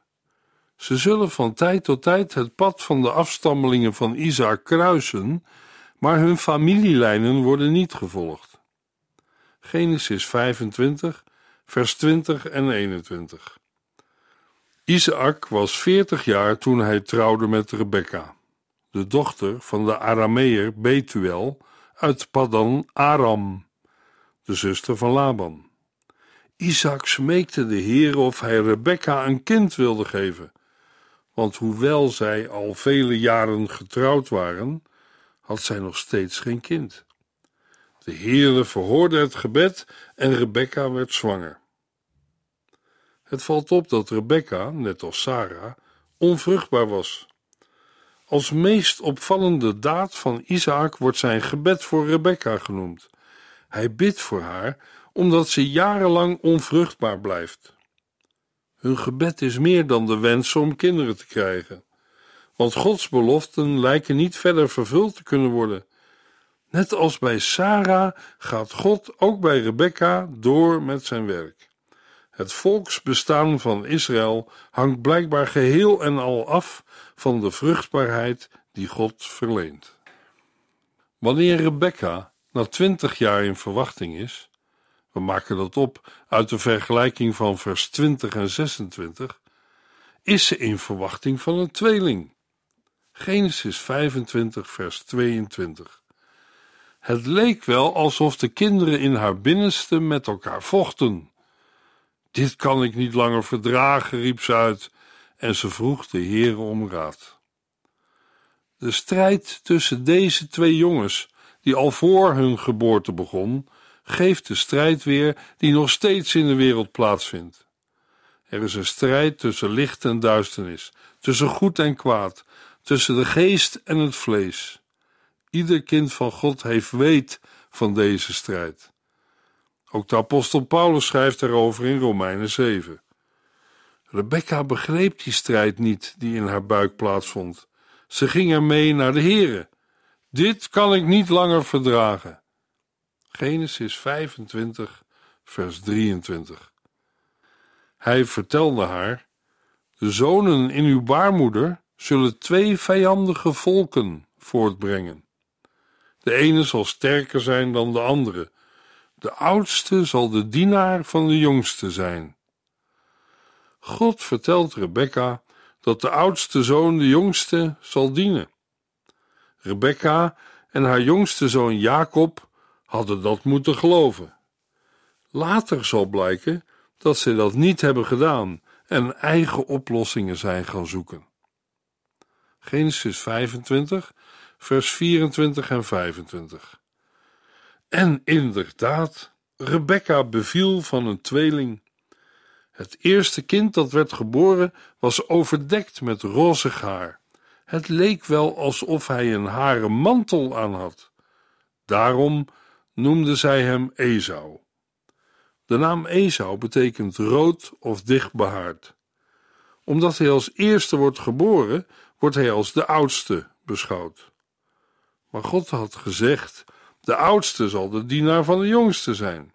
Ze 0.75 0.97
zullen 0.97 1.31
van 1.31 1.53
tijd 1.53 1.83
tot 1.83 2.01
tijd 2.01 2.33
het 2.33 2.55
pad 2.55 2.83
van 2.83 3.01
de 3.01 3.11
afstammelingen 3.11 3.93
van 3.93 4.15
Isaac 4.15 4.63
kruisen, 4.63 5.45
maar 5.99 6.19
hun 6.19 6.37
familielijnen 6.37 7.41
worden 7.41 7.71
niet 7.71 7.93
gevolgd. 7.93 8.61
Genesis 9.59 10.25
25, 10.25 11.23
vers 11.65 11.95
20 11.95 12.47
en 12.47 12.71
21. 12.71 13.57
Isaac 14.83 15.47
was 15.47 15.79
veertig 15.79 16.25
jaar 16.25 16.57
toen 16.57 16.79
hij 16.79 16.99
trouwde 16.99 17.47
met 17.47 17.71
Rebekka, 17.71 18.35
de 18.95 19.07
dochter 19.07 19.61
van 19.61 19.85
de 19.85 19.99
Arameer 19.99 20.73
Betuel 20.81 21.57
uit 21.95 22.31
Paddan 22.31 22.89
Aram, 22.93 23.65
de 24.43 24.53
zuster 24.53 24.97
van 24.97 25.11
Laban. 25.11 25.69
Isaac 26.55 27.05
smeekte 27.05 27.65
de 27.65 27.75
Heer 27.75 28.17
of 28.17 28.39
hij 28.39 28.59
Rebekka 28.59 29.25
een 29.25 29.43
kind 29.43 29.75
wilde 29.75 30.05
geven, 30.05 30.51
want 31.33 31.55
hoewel 31.55 32.09
zij 32.09 32.49
al 32.49 32.73
vele 32.73 33.19
jaren 33.19 33.69
getrouwd 33.69 34.29
waren, 34.29 34.83
had 35.41 35.61
zij 35.61 35.79
nog 35.79 35.97
steeds 35.97 36.39
geen 36.39 36.61
kind. 36.61 37.05
De 38.03 38.13
Heere 38.13 38.65
verhoorde 38.65 39.17
het 39.17 39.35
gebed 39.35 39.87
en 40.15 40.35
Rebekka 40.35 40.91
werd 40.91 41.13
zwanger. 41.13 41.59
Het 43.23 43.43
valt 43.43 43.71
op 43.71 43.89
dat 43.89 44.09
Rebekka, 44.09 44.69
net 44.69 45.03
als 45.03 45.21
Sarah, 45.21 45.73
onvruchtbaar 46.17 46.87
was. 46.87 47.33
Als 48.25 48.51
meest 48.51 49.01
opvallende 49.01 49.79
daad 49.79 50.15
van 50.15 50.43
Isaac 50.45 50.97
wordt 50.97 51.17
zijn 51.17 51.41
gebed 51.41 51.83
voor 51.83 52.07
Rebekka 52.07 52.57
genoemd. 52.57 53.09
Hij 53.67 53.95
bidt 53.95 54.19
voor 54.19 54.41
haar 54.41 54.77
omdat 55.13 55.47
ze 55.47 55.69
jarenlang 55.69 56.39
onvruchtbaar 56.41 57.19
blijft. 57.19 57.75
Hun 58.75 58.97
gebed 58.97 59.41
is 59.41 59.57
meer 59.59 59.87
dan 59.87 60.05
de 60.05 60.17
wens 60.17 60.55
om 60.55 60.75
kinderen 60.75 61.17
te 61.17 61.27
krijgen, 61.27 61.83
want 62.55 62.73
Gods 62.73 63.09
beloften 63.09 63.79
lijken 63.79 64.15
niet 64.15 64.37
verder 64.37 64.69
vervuld 64.69 65.15
te 65.15 65.23
kunnen 65.23 65.49
worden. 65.49 65.85
Net 66.69 66.93
als 66.93 67.19
bij 67.19 67.39
Sarah 67.39 68.11
gaat 68.37 68.71
God 68.71 69.19
ook 69.19 69.39
bij 69.39 69.59
Rebekka 69.59 70.29
door 70.31 70.81
met 70.81 71.05
zijn 71.05 71.25
werk. 71.25 71.69
Het 72.35 72.53
volksbestaan 72.53 73.59
van 73.59 73.85
Israël 73.85 74.51
hangt 74.71 75.01
blijkbaar 75.01 75.47
geheel 75.47 76.03
en 76.03 76.17
al 76.17 76.47
af 76.47 76.83
van 77.15 77.39
de 77.39 77.51
vruchtbaarheid 77.51 78.49
die 78.71 78.87
God 78.87 79.13
verleent. 79.17 79.97
Wanneer 81.17 81.55
Rebekka 81.55 82.31
na 82.51 82.65
twintig 82.65 83.17
jaar 83.17 83.43
in 83.43 83.55
verwachting 83.55 84.15
is, 84.15 84.49
we 85.11 85.19
maken 85.19 85.57
dat 85.57 85.77
op 85.77 86.23
uit 86.27 86.49
de 86.49 86.59
vergelijking 86.59 87.35
van 87.35 87.57
vers 87.57 87.89
20 87.89 88.35
en 88.35 88.49
26, 88.49 89.39
is 90.23 90.47
ze 90.47 90.57
in 90.57 90.77
verwachting 90.77 91.41
van 91.41 91.57
een 91.57 91.71
tweeling. 91.71 92.33
Genesis 93.11 93.77
25, 93.77 94.69
vers 94.69 95.03
22. 95.03 96.01
Het 96.99 97.25
leek 97.25 97.63
wel 97.65 97.95
alsof 97.95 98.35
de 98.37 98.47
kinderen 98.47 98.99
in 98.99 99.15
haar 99.15 99.41
binnenste 99.41 99.99
met 99.99 100.27
elkaar 100.27 100.63
vochten. 100.63 101.29
Dit 102.35 102.55
kan 102.55 102.83
ik 102.83 102.95
niet 102.95 103.13
langer 103.13 103.43
verdragen, 103.43 104.19
riep 104.19 104.41
ze 104.41 104.53
uit, 104.53 104.91
en 105.37 105.55
ze 105.55 105.69
vroeg 105.69 106.07
de 106.07 106.17
Heere 106.17 106.57
om 106.57 106.89
raad. 106.89 107.39
De 108.77 108.91
strijd 108.91 109.59
tussen 109.63 110.03
deze 110.03 110.47
twee 110.47 110.77
jongens, 110.77 111.29
die 111.61 111.75
al 111.75 111.91
voor 111.91 112.33
hun 112.33 112.59
geboorte 112.59 113.13
begon, 113.13 113.67
geeft 114.03 114.47
de 114.47 114.55
strijd 114.55 115.03
weer 115.03 115.37
die 115.57 115.71
nog 115.71 115.89
steeds 115.89 116.35
in 116.35 116.47
de 116.47 116.55
wereld 116.55 116.91
plaatsvindt. 116.91 117.67
Er 118.43 118.63
is 118.63 118.73
een 118.73 118.85
strijd 118.85 119.39
tussen 119.39 119.69
licht 119.69 120.05
en 120.05 120.19
duisternis, 120.19 120.91
tussen 121.19 121.49
goed 121.49 121.79
en 121.79 121.95
kwaad, 121.95 122.45
tussen 122.81 123.15
de 123.15 123.25
geest 123.25 123.81
en 123.83 123.97
het 123.97 124.15
vlees. 124.15 124.81
Ieder 125.49 125.83
kind 125.83 126.13
van 126.13 126.31
God 126.31 126.63
heeft 126.63 126.91
weet 126.91 127.39
van 127.69 127.93
deze 127.93 128.33
strijd. 128.33 128.93
Ook 129.91 130.07
de 130.07 130.15
apostel 130.15 130.59
Paulus 130.59 131.05
schrijft 131.05 131.39
daarover 131.39 131.85
in 131.85 131.99
Romeinen 131.99 132.49
7. 132.49 133.01
Rebecca 134.03 134.63
begreep 134.63 135.23
die 135.23 135.33
strijd 135.33 135.79
niet 135.79 136.15
die 136.17 136.35
in 136.35 136.47
haar 136.47 136.65
buik 136.65 136.95
plaatsvond. 136.95 137.67
Ze 138.07 138.27
ging 138.27 138.51
ermee 138.51 138.93
naar 138.93 139.13
de 139.13 139.21
Here. 139.21 139.69
Dit 140.29 140.69
kan 140.69 140.93
ik 140.93 141.03
niet 141.03 141.29
langer 141.29 141.65
verdragen. 141.65 142.43
Genesis 143.29 143.97
25, 143.97 145.03
vers 145.43 145.79
23. 145.79 146.71
Hij 147.97 148.25
vertelde 148.25 148.83
haar: 148.83 149.27
De 149.97 150.11
zonen 150.11 150.69
in 150.69 150.83
uw 150.83 151.01
baarmoeder 151.01 151.81
zullen 151.95 152.39
twee 152.39 152.77
vijandige 152.77 153.53
volken 153.53 154.27
voortbrengen. 154.37 155.25
De 156.19 156.33
ene 156.33 156.63
zal 156.63 156.85
sterker 156.85 157.41
zijn 157.41 157.73
dan 157.73 157.93
de 157.93 157.99
andere. 157.99 158.51
De 159.25 159.33
oudste 159.33 160.05
zal 160.05 160.29
de 160.29 160.47
dienaar 160.47 161.03
van 161.03 161.27
de 161.27 161.39
jongste 161.39 161.91
zijn. 161.91 162.35
God 163.79 164.23
vertelt 164.23 164.73
Rebekka 164.73 165.41
dat 165.81 166.01
de 166.01 166.09
oudste 166.09 166.63
zoon 166.63 166.97
de 166.97 167.07
jongste 167.07 167.75
zal 167.79 168.13
dienen. 168.13 168.49
Rebekka 169.57 170.37
en 170.69 170.83
haar 170.83 171.01
jongste 171.01 171.49
zoon 171.49 171.79
Jacob 171.79 172.47
hadden 172.85 173.21
dat 173.21 173.43
moeten 173.43 173.75
geloven. 173.75 174.37
Later 175.29 175.85
zal 175.85 176.05
blijken 176.05 176.65
dat 176.97 177.17
ze 177.17 177.35
dat 177.35 177.53
niet 177.53 177.81
hebben 177.81 178.05
gedaan 178.05 178.61
en 178.87 179.17
eigen 179.17 179.65
oplossingen 179.67 180.37
zijn 180.37 180.65
gaan 180.65 180.87
zoeken. 180.87 181.25
Genesis 182.59 183.19
25, 183.19 184.13
vers 184.57 184.91
24 184.91 185.69
en 185.69 185.83
25. 185.83 186.83
En 187.95 188.21
inderdaad, 188.23 189.31
Rebecca 189.55 190.23
beviel 190.23 190.81
van 190.81 191.05
een 191.05 191.21
tweeling. 191.21 191.81
Het 192.71 192.97
eerste 192.99 193.41
kind 193.41 193.73
dat 193.73 193.91
werd 193.91 194.13
geboren 194.13 194.73
was 194.99 195.29
overdekt 195.29 196.01
met 196.01 196.21
rozig 196.21 196.81
haar. 196.81 197.19
Het 197.65 197.87
leek 197.87 198.25
wel 198.25 198.57
alsof 198.57 199.07
hij 199.07 199.33
een 199.33 199.45
haren 199.45 199.91
mantel 199.91 200.57
aan 200.57 200.73
had. 200.73 201.11
Daarom 201.85 202.47
noemde 202.93 203.35
zij 203.35 203.61
hem 203.61 203.91
Esau. 203.95 204.59
De 205.65 205.77
naam 205.77 206.05
Esau 206.05 206.57
betekent 206.57 207.17
rood 207.17 207.71
of 207.79 208.01
dicht 208.01 208.33
behaard. 208.33 208.95
Omdat 209.83 210.17
hij 210.17 210.29
als 210.29 210.51
eerste 210.53 210.95
wordt 210.95 211.19
geboren, 211.19 211.87
wordt 212.17 212.35
hij 212.35 212.51
als 212.51 212.73
de 212.73 212.87
oudste 212.87 213.47
beschouwd. 213.61 214.31
Maar 215.29 215.43
God 215.43 215.69
had 215.69 215.95
gezegd: 215.95 216.65
de 217.05 217.15
oudste 217.15 217.69
zal 217.69 217.89
de 217.89 218.05
dienaar 218.05 218.43
van 218.43 218.59
de 218.59 218.67
jongste 218.67 219.13
zijn. 219.13 219.53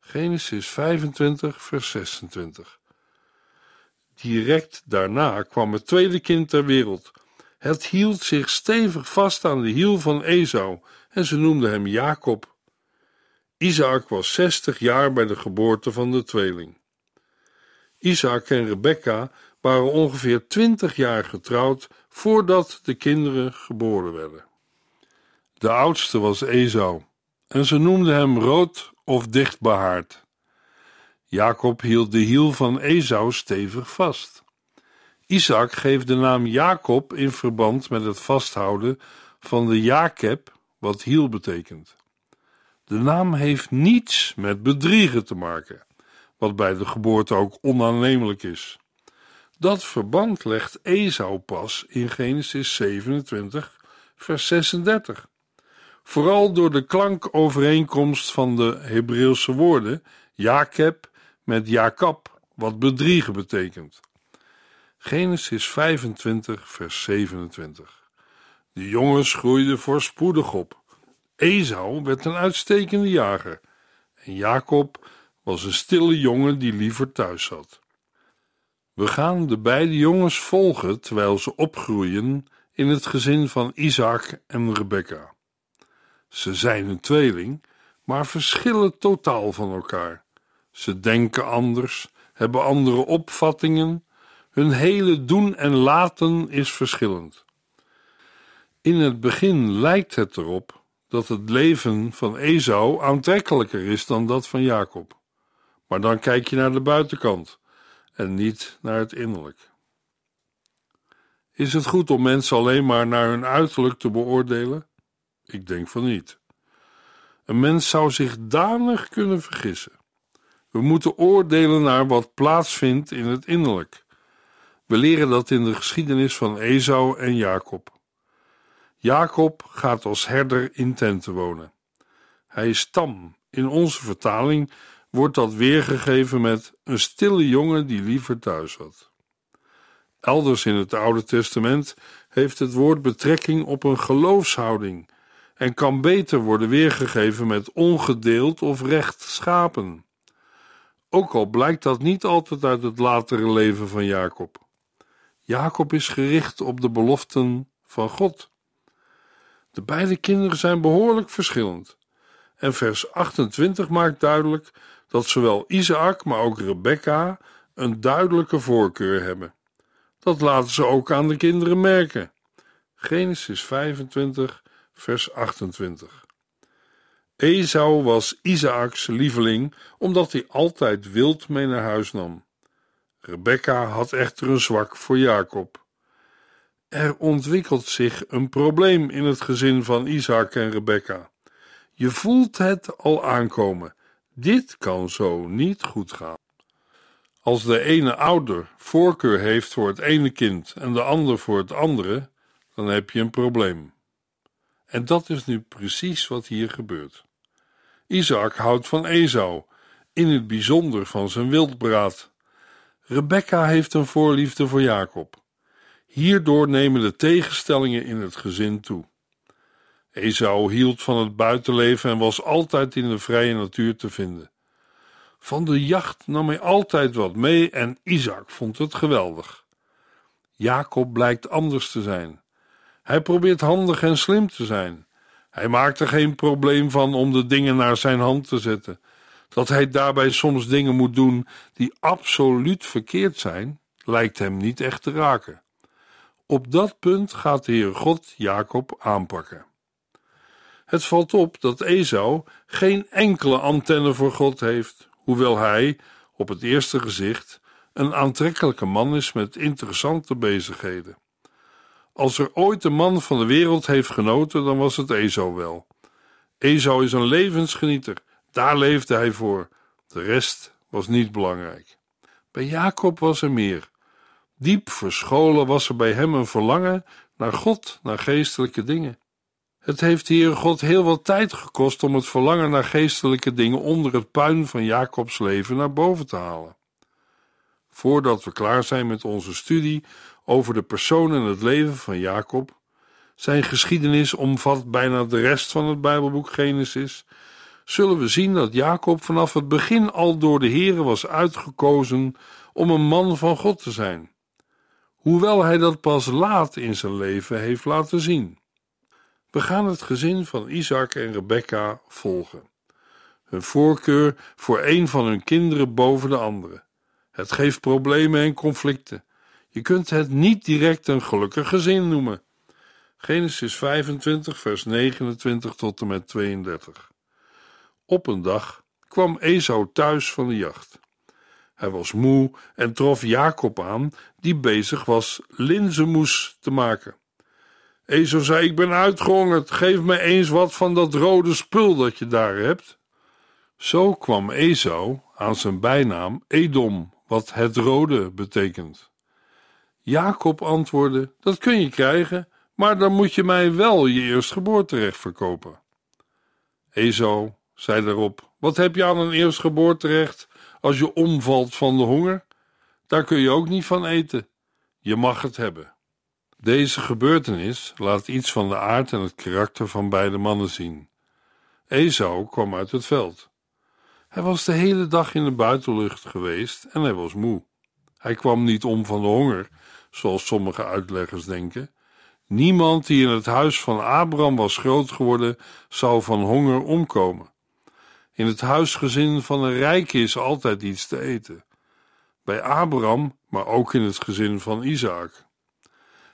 Genesis 0.00 0.68
25, 0.68 1.62
vers 1.62 1.90
26. 1.90 2.78
Direct 4.14 4.82
daarna 4.84 5.42
kwam 5.42 5.72
het 5.72 5.86
tweede 5.86 6.20
kind 6.20 6.48
ter 6.48 6.64
wereld. 6.64 7.10
Het 7.58 7.86
hield 7.86 8.22
zich 8.22 8.50
stevig 8.50 9.12
vast 9.12 9.44
aan 9.44 9.62
de 9.62 9.68
hiel 9.68 9.98
van 9.98 10.22
Esau 10.22 10.78
en 11.08 11.24
ze 11.24 11.36
noemden 11.36 11.70
hem 11.70 11.86
Jacob. 11.86 12.54
Isaac 13.56 14.08
was 14.08 14.32
zestig 14.32 14.78
jaar 14.78 15.12
bij 15.12 15.26
de 15.26 15.36
geboorte 15.36 15.92
van 15.92 16.10
de 16.10 16.22
tweeling. 16.22 16.78
Isaac 17.98 18.50
en 18.50 18.66
Rebekka 18.66 19.30
waren 19.60 19.92
ongeveer 19.92 20.46
twintig 20.46 20.96
jaar 20.96 21.24
getrouwd 21.24 21.88
voordat 22.08 22.80
de 22.82 22.94
kinderen 22.94 23.52
geboren 23.52 24.12
werden. 24.12 24.44
De 25.64 25.70
oudste 25.70 26.18
was 26.18 26.40
Esau 26.40 27.02
en 27.46 27.64
ze 27.64 27.78
noemden 27.78 28.14
hem 28.14 28.38
rood 28.38 28.92
of 29.04 29.26
dichtbehaard. 29.26 30.24
Jacob 31.24 31.80
hield 31.80 32.12
de 32.12 32.18
hiel 32.18 32.52
van 32.52 32.80
Esau 32.80 33.32
stevig 33.32 33.92
vast. 33.92 34.44
Isaac 35.26 35.72
geeft 35.72 36.06
de 36.06 36.14
naam 36.14 36.46
Jacob 36.46 37.14
in 37.14 37.30
verband 37.30 37.90
met 37.90 38.04
het 38.04 38.20
vasthouden 38.20 39.00
van 39.40 39.68
de 39.68 39.82
Jakeb, 39.82 40.52
wat 40.78 41.02
hiel 41.02 41.28
betekent. 41.28 41.96
De 42.84 42.98
naam 42.98 43.34
heeft 43.34 43.70
niets 43.70 44.34
met 44.36 44.62
bedriegen 44.62 45.24
te 45.24 45.34
maken, 45.34 45.86
wat 46.38 46.56
bij 46.56 46.74
de 46.74 46.86
geboorte 46.86 47.34
ook 47.34 47.58
onaannemelijk 47.60 48.42
is. 48.42 48.78
Dat 49.58 49.84
verband 49.84 50.44
legt 50.44 50.78
Esau 50.82 51.38
pas 51.38 51.84
in 51.88 52.10
Genesis 52.10 52.74
27, 52.74 53.80
vers 54.16 54.46
36. 54.46 55.32
Vooral 56.04 56.52
door 56.52 56.70
de 56.70 56.86
klankovereenkomst 56.86 58.32
van 58.32 58.56
de 58.56 58.78
Hebreeuwse 58.80 59.52
woorden 59.52 60.02
Jacob 60.32 61.10
met 61.42 61.68
Jacob, 61.68 62.40
wat 62.54 62.78
bedriegen 62.78 63.32
betekent. 63.32 64.00
Genesis 64.98 65.68
25, 65.68 66.68
vers 66.68 67.02
27. 67.02 68.08
De 68.72 68.88
jongens 68.88 69.34
groeiden 69.34 69.78
voorspoedig 69.78 70.52
op. 70.52 70.82
Esau 71.36 72.02
werd 72.02 72.24
een 72.24 72.34
uitstekende 72.34 73.10
jager 73.10 73.60
en 74.14 74.34
Jacob 74.34 75.08
was 75.42 75.64
een 75.64 75.72
stille 75.72 76.20
jongen 76.20 76.58
die 76.58 76.72
liever 76.72 77.12
thuis 77.12 77.44
zat. 77.44 77.80
We 78.92 79.06
gaan 79.06 79.46
de 79.46 79.58
beide 79.58 79.96
jongens 79.96 80.38
volgen 80.38 81.00
terwijl 81.00 81.38
ze 81.38 81.56
opgroeien 81.56 82.46
in 82.72 82.88
het 82.88 83.06
gezin 83.06 83.48
van 83.48 83.72
Isaac 83.74 84.40
en 84.46 84.74
Rebecca. 84.74 85.33
Ze 86.34 86.54
zijn 86.54 86.88
een 86.88 87.00
tweeling, 87.00 87.62
maar 88.04 88.26
verschillen 88.26 88.98
totaal 88.98 89.52
van 89.52 89.72
elkaar. 89.72 90.24
Ze 90.70 91.00
denken 91.00 91.46
anders, 91.46 92.08
hebben 92.32 92.64
andere 92.64 92.96
opvattingen, 93.06 94.04
hun 94.50 94.70
hele 94.70 95.24
doen 95.24 95.56
en 95.56 95.74
laten 95.74 96.50
is 96.50 96.72
verschillend. 96.72 97.44
In 98.80 98.94
het 98.94 99.20
begin 99.20 99.72
lijkt 99.72 100.14
het 100.14 100.36
erop 100.36 100.82
dat 101.08 101.28
het 101.28 101.50
leven 101.50 102.12
van 102.12 102.36
Esau 102.36 103.02
aantrekkelijker 103.02 103.86
is 103.86 104.06
dan 104.06 104.26
dat 104.26 104.48
van 104.48 104.62
Jacob. 104.62 105.18
Maar 105.86 106.00
dan 106.00 106.18
kijk 106.18 106.48
je 106.48 106.56
naar 106.56 106.72
de 106.72 106.80
buitenkant 106.80 107.58
en 108.14 108.34
niet 108.34 108.78
naar 108.82 108.98
het 108.98 109.12
innerlijk. 109.12 109.70
Is 111.52 111.72
het 111.72 111.86
goed 111.86 112.10
om 112.10 112.22
mensen 112.22 112.56
alleen 112.56 112.86
maar 112.86 113.06
naar 113.06 113.28
hun 113.28 113.44
uiterlijk 113.44 113.98
te 113.98 114.10
beoordelen? 114.10 114.86
Ik 115.46 115.66
denk 115.66 115.88
van 115.88 116.04
niet. 116.04 116.38
Een 117.44 117.60
mens 117.60 117.88
zou 117.88 118.10
zich 118.10 118.36
danig 118.40 119.08
kunnen 119.08 119.42
vergissen. 119.42 119.92
We 120.70 120.80
moeten 120.80 121.18
oordelen 121.18 121.82
naar 121.82 122.06
wat 122.06 122.34
plaatsvindt 122.34 123.10
in 123.10 123.24
het 123.24 123.46
innerlijk. 123.46 124.04
We 124.86 124.96
leren 124.96 125.28
dat 125.28 125.50
in 125.50 125.64
de 125.64 125.74
geschiedenis 125.74 126.36
van 126.36 126.58
Esau 126.58 127.18
en 127.18 127.36
Jacob. 127.36 127.92
Jacob 128.96 129.64
gaat 129.68 130.04
als 130.04 130.26
herder 130.26 130.70
in 130.72 130.94
tenten 130.94 131.32
wonen. 131.32 131.72
Hij 132.46 132.68
is 132.68 132.90
tam. 132.90 133.36
In 133.50 133.66
onze 133.66 134.04
vertaling 134.04 134.70
wordt 135.10 135.34
dat 135.34 135.54
weergegeven 135.54 136.40
met 136.40 136.72
een 136.84 136.98
stille 136.98 137.48
jongen 137.48 137.86
die 137.86 138.02
liever 138.02 138.38
thuis 138.38 138.76
had. 138.76 139.10
Elders 140.20 140.66
in 140.66 140.74
het 140.74 140.94
Oude 140.94 141.24
Testament 141.24 141.94
heeft 142.28 142.58
het 142.58 142.72
woord 142.72 143.02
betrekking 143.02 143.64
op 143.64 143.84
een 143.84 143.98
geloofshouding 143.98 145.08
en 145.54 145.74
kan 145.74 146.00
beter 146.00 146.38
worden 146.38 146.68
weergegeven 146.68 147.46
met 147.46 147.72
ongedeeld 147.72 148.62
of 148.62 148.82
rechtschapen. 148.82 150.04
Ook 151.10 151.34
al 151.34 151.46
blijkt 151.46 151.82
dat 151.82 152.02
niet 152.02 152.24
altijd 152.24 152.64
uit 152.64 152.82
het 152.82 152.98
latere 152.98 153.52
leven 153.52 153.88
van 153.88 154.04
Jacob. 154.04 154.66
Jacob 155.40 155.92
is 155.92 156.08
gericht 156.08 156.60
op 156.60 156.80
de 156.80 156.90
beloften 156.90 157.68
van 157.86 158.08
God. 158.08 158.50
De 159.70 159.82
beide 159.82 160.16
kinderen 160.16 160.56
zijn 160.56 160.80
behoorlijk 160.80 161.30
verschillend. 161.30 161.96
En 162.56 162.74
vers 162.74 163.12
28 163.12 163.88
maakt 163.88 164.20
duidelijk 164.20 164.70
dat 165.08 165.26
zowel 165.26 165.64
Isaac, 165.66 166.24
maar 166.24 166.38
ook 166.38 166.58
Rebecca 166.58 167.38
een 167.74 168.00
duidelijke 168.00 168.60
voorkeur 168.60 169.22
hebben. 169.22 169.54
Dat 170.18 170.40
laten 170.40 170.70
ze 170.70 170.86
ook 170.86 171.12
aan 171.12 171.28
de 171.28 171.36
kinderen 171.36 171.80
merken. 171.80 172.32
Genesis 172.94 173.64
25, 173.64 174.62
vers 174.94 175.32
28. 175.32 176.24
Esau 177.36 178.02
was 178.02 178.38
Isaaks 178.42 179.06
lieveling, 179.06 179.74
omdat 179.98 180.32
hij 180.32 180.44
altijd 180.48 181.12
wild 181.12 181.48
mee 181.48 181.66
naar 181.66 181.82
huis 181.82 182.12
nam. 182.12 182.44
Rebecca 183.20 183.84
had 183.84 184.12
echter 184.12 184.50
een 184.50 184.60
zwak 184.60 184.96
voor 184.96 185.18
Jacob. 185.18 185.84
Er 186.88 187.16
ontwikkelt 187.16 187.86
zich 187.86 188.24
een 188.28 188.48
probleem 188.48 189.10
in 189.10 189.24
het 189.24 189.40
gezin 189.40 189.84
van 189.84 190.06
Isaac 190.06 190.54
en 190.54 190.70
Rebecca. 190.70 191.30
Je 191.92 192.10
voelt 192.10 192.58
het 192.58 192.98
al 192.98 193.24
aankomen. 193.24 193.94
Dit 194.34 194.76
kan 194.78 195.10
zo 195.10 195.48
niet 195.48 195.82
goed 195.82 196.12
gaan. 196.12 196.36
Als 197.40 197.64
de 197.64 197.80
ene 197.80 198.16
ouder 198.16 198.70
voorkeur 198.76 199.38
heeft 199.38 199.72
voor 199.72 199.88
het 199.88 199.98
ene 199.98 200.30
kind 200.30 200.74
en 200.78 200.92
de 200.92 201.02
ander 201.02 201.38
voor 201.38 201.58
het 201.58 201.72
andere, 201.72 202.28
dan 202.74 202.86
heb 202.86 203.10
je 203.10 203.20
een 203.20 203.30
probleem. 203.30 203.92
En 204.94 205.04
dat 205.04 205.30
is 205.30 205.46
nu 205.46 205.60
precies 205.60 206.28
wat 206.28 206.46
hier 206.46 206.70
gebeurt. 206.70 207.24
Isaac 208.06 208.56
houdt 208.56 208.88
van 208.88 209.06
Esau, 209.06 209.62
in 210.12 210.28
het 210.28 210.46
bijzonder 210.46 211.06
van 211.06 211.28
zijn 211.28 211.50
wildbraad. 211.50 212.30
Rebecca 213.00 213.66
heeft 213.66 213.94
een 213.94 214.06
voorliefde 214.06 214.66
voor 214.66 214.82
Jacob. 214.82 215.42
Hierdoor 216.06 216.68
nemen 216.68 217.00
de 217.00 217.16
tegenstellingen 217.16 218.04
in 218.04 218.16
het 218.16 218.36
gezin 218.36 218.80
toe. 218.80 219.04
Esau 220.12 220.72
hield 220.72 221.02
van 221.02 221.16
het 221.16 221.36
buitenleven 221.36 222.10
en 222.10 222.18
was 222.18 222.42
altijd 222.42 222.96
in 222.96 223.08
de 223.08 223.18
vrije 223.18 223.54
natuur 223.54 223.96
te 223.96 224.10
vinden. 224.10 224.50
Van 225.38 225.64
de 225.64 225.86
jacht 225.86 226.26
nam 226.26 226.48
hij 226.48 226.60
altijd 226.60 227.14
wat 227.14 227.36
mee 227.36 227.70
en 227.70 227.98
Isaac 228.02 228.50
vond 228.50 228.78
het 228.78 228.94
geweldig. 228.94 229.64
Jacob 230.50 231.12
blijkt 231.12 231.50
anders 231.50 231.90
te 231.90 232.02
zijn. 232.02 232.42
Hij 233.04 233.20
probeert 233.20 233.60
handig 233.60 234.02
en 234.02 234.18
slim 234.18 234.48
te 234.48 234.64
zijn. 234.64 235.06
Hij 235.50 235.68
maakt 235.68 236.00
er 236.00 236.08
geen 236.08 236.34
probleem 236.34 236.90
van 236.90 237.14
om 237.14 237.32
de 237.32 237.46
dingen 237.46 237.76
naar 237.76 237.96
zijn 237.96 238.20
hand 238.20 238.48
te 238.48 238.58
zetten. 238.58 239.00
Dat 239.48 239.68
hij 239.68 239.88
daarbij 239.88 240.30
soms 240.30 240.68
dingen 240.68 240.94
moet 240.94 241.14
doen 241.14 241.46
die 241.72 241.92
absoluut 242.00 242.86
verkeerd 242.86 243.38
zijn, 243.38 243.80
lijkt 244.04 244.38
hem 244.38 244.56
niet 244.56 244.80
echt 244.80 245.02
te 245.02 245.12
raken. 245.12 245.62
Op 246.46 246.70
dat 246.70 246.98
punt 246.98 247.32
gaat 247.32 247.64
de 247.64 247.72
Heer 247.72 247.94
God 247.94 248.34
Jacob 248.36 248.96
aanpakken. 248.98 249.66
Het 250.84 251.04
valt 251.04 251.34
op 251.34 251.60
dat 251.60 251.80
Esau 251.80 252.42
geen 252.66 253.06
enkele 253.10 253.58
antenne 253.58 254.14
voor 254.14 254.32
God 254.32 254.60
heeft, 254.60 255.08
hoewel 255.12 255.58
hij, 255.58 255.98
op 256.32 256.48
het 256.48 256.62
eerste 256.62 257.00
gezicht, 257.00 257.60
een 257.92 258.14
aantrekkelijke 258.14 258.86
man 258.86 259.16
is 259.16 259.32
met 259.32 259.56
interessante 259.56 260.36
bezigheden. 260.36 261.16
Als 262.14 262.38
er 262.38 262.50
ooit 262.54 262.84
een 262.84 262.94
man 262.94 263.22
van 263.22 263.38
de 263.38 263.44
wereld 263.44 263.86
heeft 263.86 264.10
genoten, 264.10 264.64
dan 264.64 264.78
was 264.78 264.96
het 264.96 265.10
Esau 265.10 265.54
wel. 265.54 265.86
Esau 266.58 267.04
is 267.04 267.12
een 267.12 267.24
levensgenieter, 267.24 268.22
daar 268.50 268.76
leefde 268.76 269.14
hij 269.14 269.32
voor. 269.32 269.68
De 270.06 270.22
rest 270.22 270.74
was 270.88 271.08
niet 271.08 271.32
belangrijk. 271.32 271.98
Bij 272.50 272.64
Jacob 272.64 273.18
was 273.18 273.42
er 273.42 273.50
meer. 273.50 273.90
Diep 274.56 274.90
verscholen 274.90 275.66
was 275.66 275.88
er 275.88 275.96
bij 275.96 276.12
hem 276.12 276.34
een 276.34 276.46
verlangen 276.46 277.04
naar 277.36 277.52
God, 277.52 278.00
naar 278.02 278.18
geestelijke 278.18 278.84
dingen. 278.84 279.18
Het 279.78 280.00
heeft 280.00 280.28
hier 280.28 280.56
God 280.56 280.80
heel 280.80 281.04
wat 281.04 281.24
tijd 281.24 281.52
gekost 281.52 282.02
om 282.02 282.14
het 282.14 282.26
verlangen 282.26 282.70
naar 282.70 282.84
geestelijke 282.84 283.54
dingen 283.54 283.80
onder 283.80 284.12
het 284.12 284.30
puin 284.30 284.66
van 284.66 284.84
Jacobs 284.84 285.38
leven 285.38 285.76
naar 285.76 285.92
boven 285.92 286.26
te 286.26 286.36
halen. 286.36 286.76
Voordat 287.90 288.44
we 288.44 288.52
klaar 288.52 288.82
zijn 288.82 289.06
met 289.06 289.24
onze 289.24 289.54
studie 289.54 290.04
over 290.44 290.74
de 290.74 290.82
persoon 290.82 291.34
en 291.34 291.42
het 291.42 291.62
leven 291.62 291.96
van 291.96 292.18
Jacob, 292.18 292.78
zijn 293.34 293.62
geschiedenis 293.62 294.34
omvat 294.34 294.90
bijna 294.90 295.24
de 295.24 295.40
rest 295.40 295.72
van 295.72 295.84
het 295.84 296.00
Bijbelboek 296.00 296.50
Genesis, 296.50 297.24
zullen 297.84 298.18
we 298.18 298.28
zien 298.28 298.54
dat 298.54 298.72
Jacob 298.72 299.24
vanaf 299.24 299.52
het 299.52 299.68
begin 299.68 300.12
al 300.12 300.38
door 300.38 300.60
de 300.60 300.70
Heere 300.70 301.02
was 301.02 301.26
uitgekozen 301.26 302.34
om 302.72 302.90
een 302.90 303.06
man 303.06 303.36
van 303.36 303.56
God 303.56 303.82
te 303.82 303.90
zijn 303.90 304.34
hoewel 305.24 305.64
hij 305.64 305.78
dat 305.78 306.00
pas 306.00 306.26
laat 306.26 306.76
in 306.76 306.96
zijn 306.96 307.16
leven 307.16 307.60
heeft 307.60 307.84
laten 307.84 308.20
zien. 308.20 308.58
We 309.50 309.60
gaan 309.60 309.86
het 309.86 310.02
gezin 310.02 310.46
van 310.46 310.68
Isaac 310.68 311.14
en 311.14 311.32
Rebecca 311.32 312.00
volgen. 312.08 312.62
Hun 313.44 313.62
voorkeur 313.62 314.36
voor 314.56 314.82
een 314.82 315.08
van 315.08 315.26
hun 315.26 315.44
kinderen 315.44 315.94
boven 315.94 316.30
de 316.30 316.36
andere. 316.36 316.84
Het 317.30 317.52
geeft 317.52 317.80
problemen 317.80 318.40
en 318.40 318.54
conflicten. 318.54 319.24
Je 319.74 319.82
kunt 319.82 320.10
het 320.10 320.30
niet 320.30 320.64
direct 320.64 321.08
een 321.08 321.22
gelukkig 321.22 321.68
gezin 321.68 322.08
noemen. 322.08 322.42
Genesis 323.16 323.76
25, 323.76 324.58
vers 324.58 324.84
29 324.84 325.74
tot 325.74 326.00
en 326.00 326.06
met 326.06 326.28
32. 326.28 327.10
Op 328.06 328.26
een 328.26 328.42
dag 328.42 328.82
kwam 329.08 329.38
Esau 329.38 329.86
thuis 329.92 330.32
van 330.32 330.48
de 330.48 330.56
jacht. 330.56 331.00
Hij 331.74 331.90
was 331.90 332.12
moe 332.12 332.50
en 332.74 332.92
trof 332.92 333.22
Jacob 333.22 333.80
aan, 333.80 334.10
die 334.40 334.56
bezig 334.56 335.04
was 335.04 335.40
linzenmoes 335.48 336.56
te 336.60 336.70
maken. 336.70 337.16
Ezo 338.06 338.38
zei: 338.38 338.66
Ik 338.66 338.76
ben 338.76 338.90
uitgehongerd, 338.90 339.70
geef 339.70 340.00
me 340.00 340.20
eens 340.20 340.48
wat 340.48 340.74
van 340.74 340.94
dat 340.94 341.14
rode 341.14 341.54
spul 341.54 341.94
dat 341.94 342.18
je 342.18 342.26
daar 342.26 342.56
hebt. 342.56 342.98
Zo 343.76 344.14
kwam 344.14 344.50
Esau 344.50 345.20
aan 345.34 345.56
zijn 345.56 345.80
bijnaam 345.80 346.44
Edom, 346.48 347.14
wat 347.26 347.52
het 347.52 347.76
rode 347.76 348.30
betekent. 348.30 349.12
Jacob 350.04 350.62
antwoordde: 350.62 351.32
Dat 351.40 351.58
kun 351.58 351.80
je 351.80 351.88
krijgen, 351.88 352.48
maar 352.74 352.98
dan 352.98 353.12
moet 353.12 353.34
je 353.34 353.44
mij 353.44 353.74
wel 353.74 354.06
je 354.06 354.20
eerstgeboorterecht 354.20 355.16
verkopen. 355.16 355.80
Esau 356.90 357.52
zei 357.74 358.04
daarop: 358.04 358.50
Wat 358.58 358.76
heb 358.76 358.94
je 358.94 359.04
aan 359.04 359.18
een 359.18 359.32
eerstgeboorterecht 359.32 360.48
als 360.80 360.98
je 360.98 361.14
omvalt 361.14 361.74
van 361.74 361.96
de 361.96 362.02
honger? 362.02 362.44
Daar 363.06 363.24
kun 363.24 363.38
je 363.38 363.50
ook 363.50 363.68
niet 363.68 363.84
van 363.84 364.06
eten. 364.06 364.48
Je 364.98 365.16
mag 365.16 365.42
het 365.42 365.56
hebben. 365.56 365.94
Deze 366.56 367.00
gebeurtenis 367.00 367.92
laat 367.96 368.28
iets 368.28 368.52
van 368.52 368.68
de 368.68 368.78
aard 368.78 369.12
en 369.12 369.20
het 369.20 369.34
karakter 369.34 369.88
van 369.88 370.08
beide 370.08 370.38
mannen 370.38 370.68
zien. 370.68 371.08
Esau 371.88 372.46
kwam 372.46 372.74
uit 372.74 372.90
het 372.90 373.06
veld. 373.06 373.50
Hij 374.28 374.42
was 374.42 374.64
de 374.64 374.72
hele 374.72 375.06
dag 375.06 375.34
in 375.34 375.44
de 375.44 375.52
buitenlucht 375.52 376.26
geweest 376.26 376.84
en 376.84 377.02
hij 377.02 377.12
was 377.12 377.34
moe. 377.34 377.64
Hij 378.18 378.34
kwam 378.34 378.64
niet 378.64 378.84
om 378.84 379.06
van 379.06 379.20
de 379.20 379.26
honger, 379.26 379.68
zoals 380.14 380.46
sommige 380.46 380.84
uitleggers 380.84 381.44
denken. 381.44 381.90
Niemand 382.46 383.06
die 383.06 383.26
in 383.26 383.32
het 383.32 383.46
huis 383.46 383.80
van 383.80 384.04
Abraham 384.04 384.56
was 384.56 384.76
groot 384.76 385.10
geworden, 385.10 385.56
zou 385.88 386.22
van 386.22 386.42
honger 386.42 386.82
omkomen. 386.82 387.52
In 388.32 388.46
het 388.46 388.60
huisgezin 388.60 389.42
van 389.42 389.64
een 389.64 389.78
rijke 389.78 390.18
is 390.18 390.36
altijd 390.36 390.82
iets 390.82 391.06
te 391.06 391.20
eten. 391.20 391.64
Bij 392.44 392.62
Abraham, 392.62 393.38
maar 393.48 393.66
ook 393.66 393.94
in 393.94 394.02
het 394.02 394.24
gezin 394.24 394.60
van 394.60 394.82
Isaac. 394.82 395.46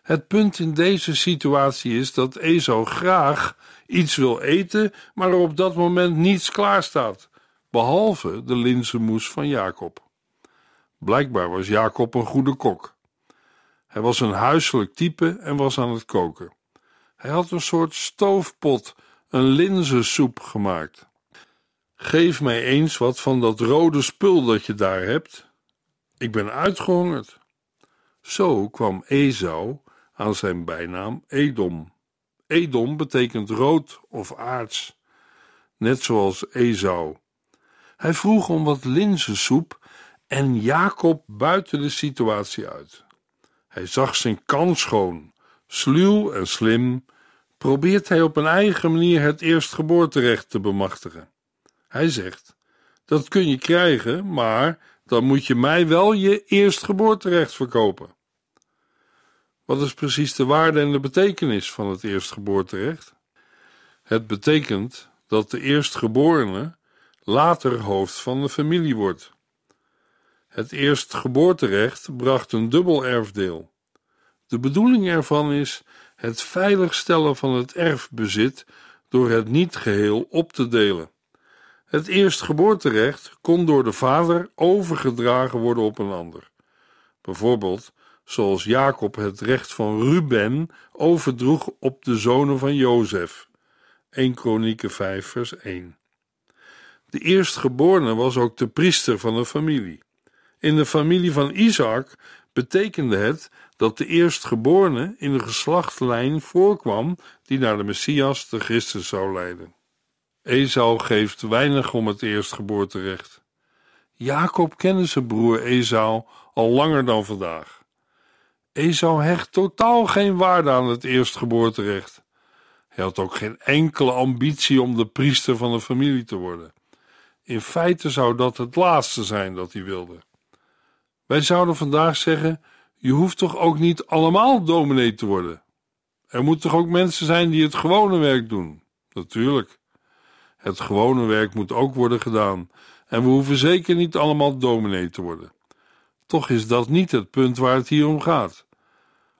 Het 0.02 0.26
punt 0.26 0.58
in 0.58 0.74
deze 0.74 1.16
situatie 1.16 1.98
is 1.98 2.14
dat 2.14 2.36
Esau 2.36 2.84
graag 2.84 3.56
iets 3.86 4.16
wil 4.16 4.40
eten, 4.40 4.92
maar 5.14 5.28
er 5.28 5.34
op 5.34 5.56
dat 5.56 5.74
moment 5.74 6.16
niets 6.16 6.50
klaar 6.50 6.82
staat, 6.82 7.28
behalve 7.70 8.44
de 8.44 8.56
linzenmoes 8.56 9.30
van 9.30 9.48
Jacob. 9.48 10.02
Blijkbaar 10.98 11.50
was 11.50 11.68
Jacob 11.68 12.14
een 12.14 12.26
goede 12.26 12.54
kok. 12.54 12.98
Hij 13.90 14.02
was 14.02 14.20
een 14.20 14.32
huiselijk 14.32 14.94
type 14.94 15.38
en 15.40 15.56
was 15.56 15.78
aan 15.78 15.92
het 15.92 16.04
koken. 16.04 16.52
Hij 17.16 17.30
had 17.30 17.50
een 17.50 17.60
soort 17.60 17.94
stoofpot, 17.94 18.94
een 19.28 19.44
linzensoep 19.44 20.40
gemaakt. 20.40 21.08
Geef 21.94 22.40
mij 22.40 22.64
eens 22.64 22.98
wat 22.98 23.20
van 23.20 23.40
dat 23.40 23.60
rode 23.60 24.02
spul 24.02 24.44
dat 24.44 24.66
je 24.66 24.74
daar 24.74 25.02
hebt. 25.02 25.46
Ik 26.18 26.32
ben 26.32 26.52
uitgehongerd. 26.52 27.38
Zo 28.20 28.68
kwam 28.68 29.04
Esau 29.06 29.78
aan 30.12 30.34
zijn 30.34 30.64
bijnaam 30.64 31.24
Edom. 31.26 31.92
Edom 32.46 32.96
betekent 32.96 33.50
rood 33.50 34.00
of 34.08 34.34
aards, 34.34 34.98
net 35.76 36.02
zoals 36.02 36.52
Esau. 36.52 37.16
Hij 37.96 38.14
vroeg 38.14 38.48
om 38.48 38.64
wat 38.64 38.84
linzensoep 38.84 39.86
en 40.26 40.60
Jacob 40.60 41.22
buiten 41.26 41.80
de 41.80 41.88
situatie 41.88 42.68
uit. 42.68 43.08
Hij 43.70 43.86
zag 43.86 44.16
zijn 44.16 44.44
kans 44.44 44.80
schoon, 44.80 45.32
sluw 45.66 46.32
en 46.32 46.46
slim, 46.46 47.04
probeert 47.58 48.08
hij 48.08 48.22
op 48.22 48.36
een 48.36 48.46
eigen 48.46 48.92
manier 48.92 49.20
het 49.20 49.40
eerstgeboorterecht 49.40 50.50
te 50.50 50.60
bemachtigen. 50.60 51.30
Hij 51.88 52.08
zegt: 52.08 52.56
Dat 53.04 53.28
kun 53.28 53.48
je 53.48 53.58
krijgen, 53.58 54.32
maar 54.32 54.78
dan 55.04 55.24
moet 55.24 55.46
je 55.46 55.54
mij 55.54 55.86
wel 55.86 56.12
je 56.12 56.44
eerstgeboorterecht 56.44 57.54
verkopen. 57.54 58.14
Wat 59.64 59.82
is 59.82 59.94
precies 59.94 60.34
de 60.34 60.44
waarde 60.44 60.80
en 60.80 60.92
de 60.92 61.00
betekenis 61.00 61.72
van 61.72 61.86
het 61.90 62.04
eerstgeboorterecht? 62.04 63.14
Het 64.02 64.26
betekent 64.26 65.08
dat 65.26 65.50
de 65.50 65.60
eerstgeborene 65.60 66.76
later 67.20 67.80
hoofd 67.80 68.20
van 68.20 68.42
de 68.42 68.48
familie 68.48 68.96
wordt. 68.96 69.32
Het 70.50 70.72
eerstgeboorterecht 70.72 72.16
bracht 72.16 72.52
een 72.52 72.68
dubbel 72.68 73.06
erfdeel. 73.06 73.72
De 74.46 74.58
bedoeling 74.58 75.08
ervan 75.08 75.52
is 75.52 75.82
het 76.16 76.42
veiligstellen 76.42 77.36
van 77.36 77.54
het 77.54 77.74
erfbezit 77.74 78.66
door 79.08 79.30
het 79.30 79.48
niet 79.48 79.76
geheel 79.76 80.26
op 80.30 80.52
te 80.52 80.68
delen. 80.68 81.10
Het 81.84 82.06
eerstgeboorterecht 82.06 83.38
kon 83.40 83.66
door 83.66 83.84
de 83.84 83.92
vader 83.92 84.50
overgedragen 84.54 85.58
worden 85.58 85.84
op 85.84 85.98
een 85.98 86.10
ander. 86.10 86.50
Bijvoorbeeld 87.20 87.92
zoals 88.24 88.64
Jacob 88.64 89.14
het 89.14 89.40
recht 89.40 89.72
van 89.72 90.02
Ruben 90.02 90.68
overdroeg 90.92 91.70
op 91.78 92.04
de 92.04 92.16
zonen 92.16 92.58
van 92.58 92.74
Jozef. 92.74 93.48
1 94.10 94.34
Kronieken 94.34 94.90
5 94.90 95.26
vers 95.26 95.56
1. 95.56 95.98
De 97.06 97.18
eerstgeborene 97.18 98.14
was 98.14 98.36
ook 98.36 98.56
de 98.56 98.68
priester 98.68 99.18
van 99.18 99.34
de 99.34 99.46
familie. 99.46 100.00
In 100.60 100.76
de 100.76 100.86
familie 100.86 101.32
van 101.32 101.50
Isaac 101.50 102.14
betekende 102.52 103.16
het 103.16 103.50
dat 103.76 103.98
de 103.98 104.06
eerstgeborene 104.06 105.14
in 105.18 105.32
de 105.32 105.38
geslachtlijn 105.38 106.40
voorkwam 106.40 107.16
die 107.42 107.58
naar 107.58 107.76
de 107.76 107.84
Messias, 107.84 108.48
de 108.48 108.60
Christus, 108.60 109.08
zou 109.08 109.32
leiden. 109.32 109.74
Esau 110.42 110.98
geeft 110.98 111.42
weinig 111.42 111.94
om 111.94 112.06
het 112.06 112.22
eerstgeboorterecht. 112.22 113.42
Jacob 114.12 114.76
kende 114.76 115.06
zijn 115.06 115.26
broer 115.26 115.62
Esau 115.62 116.22
al 116.54 116.68
langer 116.68 117.04
dan 117.04 117.24
vandaag. 117.24 117.82
Esau 118.72 119.22
hecht 119.22 119.52
totaal 119.52 120.06
geen 120.06 120.36
waarde 120.36 120.70
aan 120.70 120.88
het 120.88 121.04
eerstgeboorterecht. 121.04 122.22
Hij 122.88 123.04
had 123.04 123.18
ook 123.18 123.34
geen 123.34 123.58
enkele 123.58 124.12
ambitie 124.12 124.82
om 124.82 124.96
de 124.96 125.06
priester 125.06 125.56
van 125.56 125.72
de 125.72 125.80
familie 125.80 126.24
te 126.24 126.36
worden. 126.36 126.72
In 127.42 127.60
feite 127.60 128.10
zou 128.10 128.36
dat 128.36 128.56
het 128.56 128.76
laatste 128.76 129.24
zijn 129.24 129.54
dat 129.54 129.72
hij 129.72 129.84
wilde. 129.84 130.18
Wij 131.30 131.40
zouden 131.40 131.76
vandaag 131.76 132.16
zeggen: 132.16 132.60
je 132.96 133.10
hoeft 133.10 133.38
toch 133.38 133.56
ook 133.56 133.78
niet 133.78 134.06
allemaal 134.06 134.64
dominee 134.64 135.14
te 135.14 135.26
worden? 135.26 135.62
Er 136.28 136.44
moeten 136.44 136.70
toch 136.70 136.80
ook 136.80 136.88
mensen 136.88 137.26
zijn 137.26 137.50
die 137.50 137.62
het 137.62 137.74
gewone 137.74 138.18
werk 138.18 138.48
doen? 138.48 138.82
Natuurlijk. 139.12 139.78
Het 140.56 140.80
gewone 140.80 141.26
werk 141.26 141.54
moet 141.54 141.72
ook 141.72 141.94
worden 141.94 142.20
gedaan 142.20 142.70
en 143.06 143.22
we 143.22 143.28
hoeven 143.28 143.56
zeker 143.56 143.94
niet 143.94 144.16
allemaal 144.16 144.58
dominee 144.58 145.10
te 145.10 145.22
worden. 145.22 145.52
Toch 146.26 146.48
is 146.48 146.66
dat 146.66 146.88
niet 146.88 147.10
het 147.10 147.30
punt 147.30 147.58
waar 147.58 147.74
het 147.74 147.88
hier 147.88 148.06
om 148.06 148.20
gaat. 148.20 148.66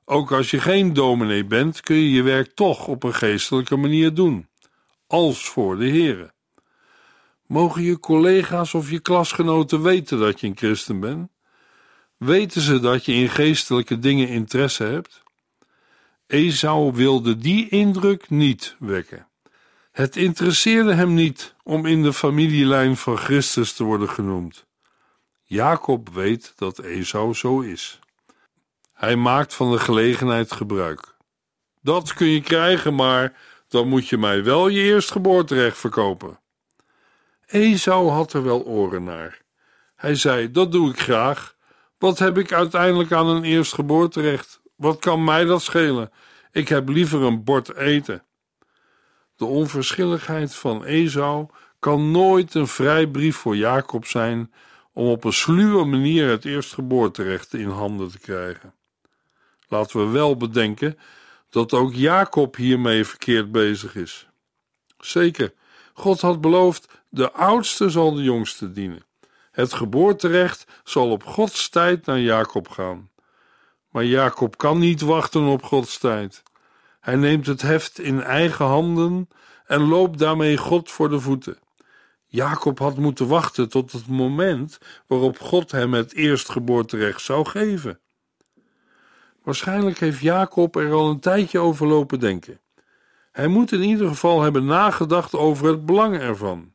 Ook 0.04 0.32
als 0.32 0.50
je 0.50 0.60
geen 0.60 0.92
dominee 0.92 1.44
bent, 1.44 1.80
kun 1.80 1.96
je 1.96 2.10
je 2.10 2.22
werk 2.22 2.54
toch 2.54 2.86
op 2.86 3.02
een 3.02 3.14
geestelijke 3.14 3.76
manier 3.76 4.14
doen, 4.14 4.48
als 5.06 5.48
voor 5.48 5.76
de 5.76 5.90
Here. 5.90 6.32
Mogen 7.46 7.82
je 7.82 7.98
collega's 7.98 8.74
of 8.74 8.90
je 8.90 9.00
klasgenoten 9.00 9.82
weten 9.82 10.18
dat 10.18 10.40
je 10.40 10.46
een 10.46 10.56
christen 10.56 11.00
bent? 11.00 11.30
Weten 12.20 12.60
ze 12.60 12.80
dat 12.80 13.04
je 13.04 13.12
in 13.12 13.28
geestelijke 13.28 13.98
dingen 13.98 14.28
interesse 14.28 14.84
hebt? 14.84 15.22
Esau 16.26 16.92
wilde 16.92 17.36
die 17.36 17.68
indruk 17.68 18.30
niet 18.30 18.76
wekken. 18.78 19.28
Het 19.92 20.16
interesseerde 20.16 20.94
hem 20.94 21.14
niet 21.14 21.54
om 21.62 21.86
in 21.86 22.02
de 22.02 22.12
familielijn 22.12 22.96
van 22.96 23.16
Christus 23.16 23.72
te 23.72 23.84
worden 23.84 24.08
genoemd. 24.08 24.66
Jacob 25.44 26.08
weet 26.08 26.52
dat 26.56 26.78
Esau 26.78 27.34
zo 27.34 27.60
is. 27.60 27.98
Hij 28.92 29.16
maakt 29.16 29.54
van 29.54 29.70
de 29.70 29.78
gelegenheid 29.78 30.52
gebruik. 30.52 31.16
Dat 31.82 32.14
kun 32.14 32.28
je 32.28 32.40
krijgen, 32.40 32.94
maar 32.94 33.38
dan 33.68 33.88
moet 33.88 34.08
je 34.08 34.18
mij 34.18 34.44
wel 34.44 34.68
je 34.68 34.80
eerstgeboorterecht 34.80 35.78
verkopen. 35.78 36.40
Esau 37.46 38.10
had 38.10 38.32
er 38.32 38.42
wel 38.42 38.64
oren 38.64 39.04
naar. 39.04 39.40
Hij 39.96 40.14
zei: 40.14 40.50
Dat 40.50 40.72
doe 40.72 40.90
ik 40.90 41.00
graag. 41.00 41.58
Wat 42.00 42.18
heb 42.18 42.38
ik 42.38 42.52
uiteindelijk 42.52 43.12
aan 43.12 43.26
een 43.26 43.44
eerstgeboorterecht? 43.44 44.60
Wat 44.76 44.98
kan 44.98 45.24
mij 45.24 45.44
dat 45.44 45.62
schelen? 45.62 46.10
Ik 46.52 46.68
heb 46.68 46.88
liever 46.88 47.22
een 47.22 47.44
bord 47.44 47.74
eten. 47.74 48.24
De 49.36 49.44
onverschilligheid 49.44 50.54
van 50.54 50.84
Esau 50.84 51.48
kan 51.78 52.10
nooit 52.10 52.54
een 52.54 52.66
vrijbrief 52.66 53.36
voor 53.36 53.56
Jacob 53.56 54.06
zijn 54.06 54.52
om 54.92 55.06
op 55.06 55.24
een 55.24 55.32
sluwe 55.32 55.84
manier 55.84 56.28
het 56.28 56.44
eerstgeboorterecht 56.44 57.54
in 57.54 57.68
handen 57.68 58.10
te 58.10 58.18
krijgen. 58.18 58.74
Laten 59.68 60.00
we 60.00 60.12
wel 60.12 60.36
bedenken 60.36 60.98
dat 61.50 61.72
ook 61.72 61.94
Jacob 61.94 62.56
hiermee 62.56 63.04
verkeerd 63.04 63.52
bezig 63.52 63.94
is. 63.94 64.28
Zeker, 64.98 65.52
God 65.92 66.20
had 66.20 66.40
beloofd: 66.40 67.02
de 67.08 67.32
oudste 67.32 67.90
zal 67.90 68.14
de 68.14 68.22
jongste 68.22 68.72
dienen. 68.72 69.08
Het 69.60 69.72
geboorterecht 69.72 70.66
zal 70.84 71.10
op 71.10 71.24
Gods 71.24 71.68
tijd 71.68 72.06
naar 72.06 72.20
Jacob 72.20 72.68
gaan. 72.68 73.10
Maar 73.90 74.04
Jacob 74.04 74.56
kan 74.56 74.78
niet 74.78 75.00
wachten 75.00 75.42
op 75.42 75.62
Gods 75.62 75.98
tijd. 75.98 76.42
Hij 77.00 77.16
neemt 77.16 77.46
het 77.46 77.62
heft 77.62 77.98
in 77.98 78.22
eigen 78.22 78.64
handen 78.64 79.28
en 79.66 79.80
loopt 79.80 80.18
daarmee 80.18 80.56
God 80.56 80.90
voor 80.90 81.08
de 81.08 81.20
voeten. 81.20 81.58
Jacob 82.26 82.78
had 82.78 82.96
moeten 82.96 83.26
wachten 83.28 83.68
tot 83.68 83.92
het 83.92 84.06
moment 84.06 84.78
waarop 85.06 85.38
God 85.38 85.70
hem 85.70 85.94
het 85.94 86.14
eerstgeboorterecht 86.14 87.22
zou 87.22 87.46
geven. 87.46 88.00
Waarschijnlijk 89.42 89.98
heeft 89.98 90.20
Jacob 90.20 90.76
er 90.76 90.92
al 90.92 91.10
een 91.10 91.20
tijdje 91.20 91.58
over 91.58 91.86
lopen 91.86 92.20
denken. 92.20 92.60
Hij 93.32 93.46
moet 93.46 93.72
in 93.72 93.82
ieder 93.82 94.08
geval 94.08 94.42
hebben 94.42 94.64
nagedacht 94.64 95.34
over 95.34 95.66
het 95.66 95.86
belang 95.86 96.18
ervan. 96.18 96.72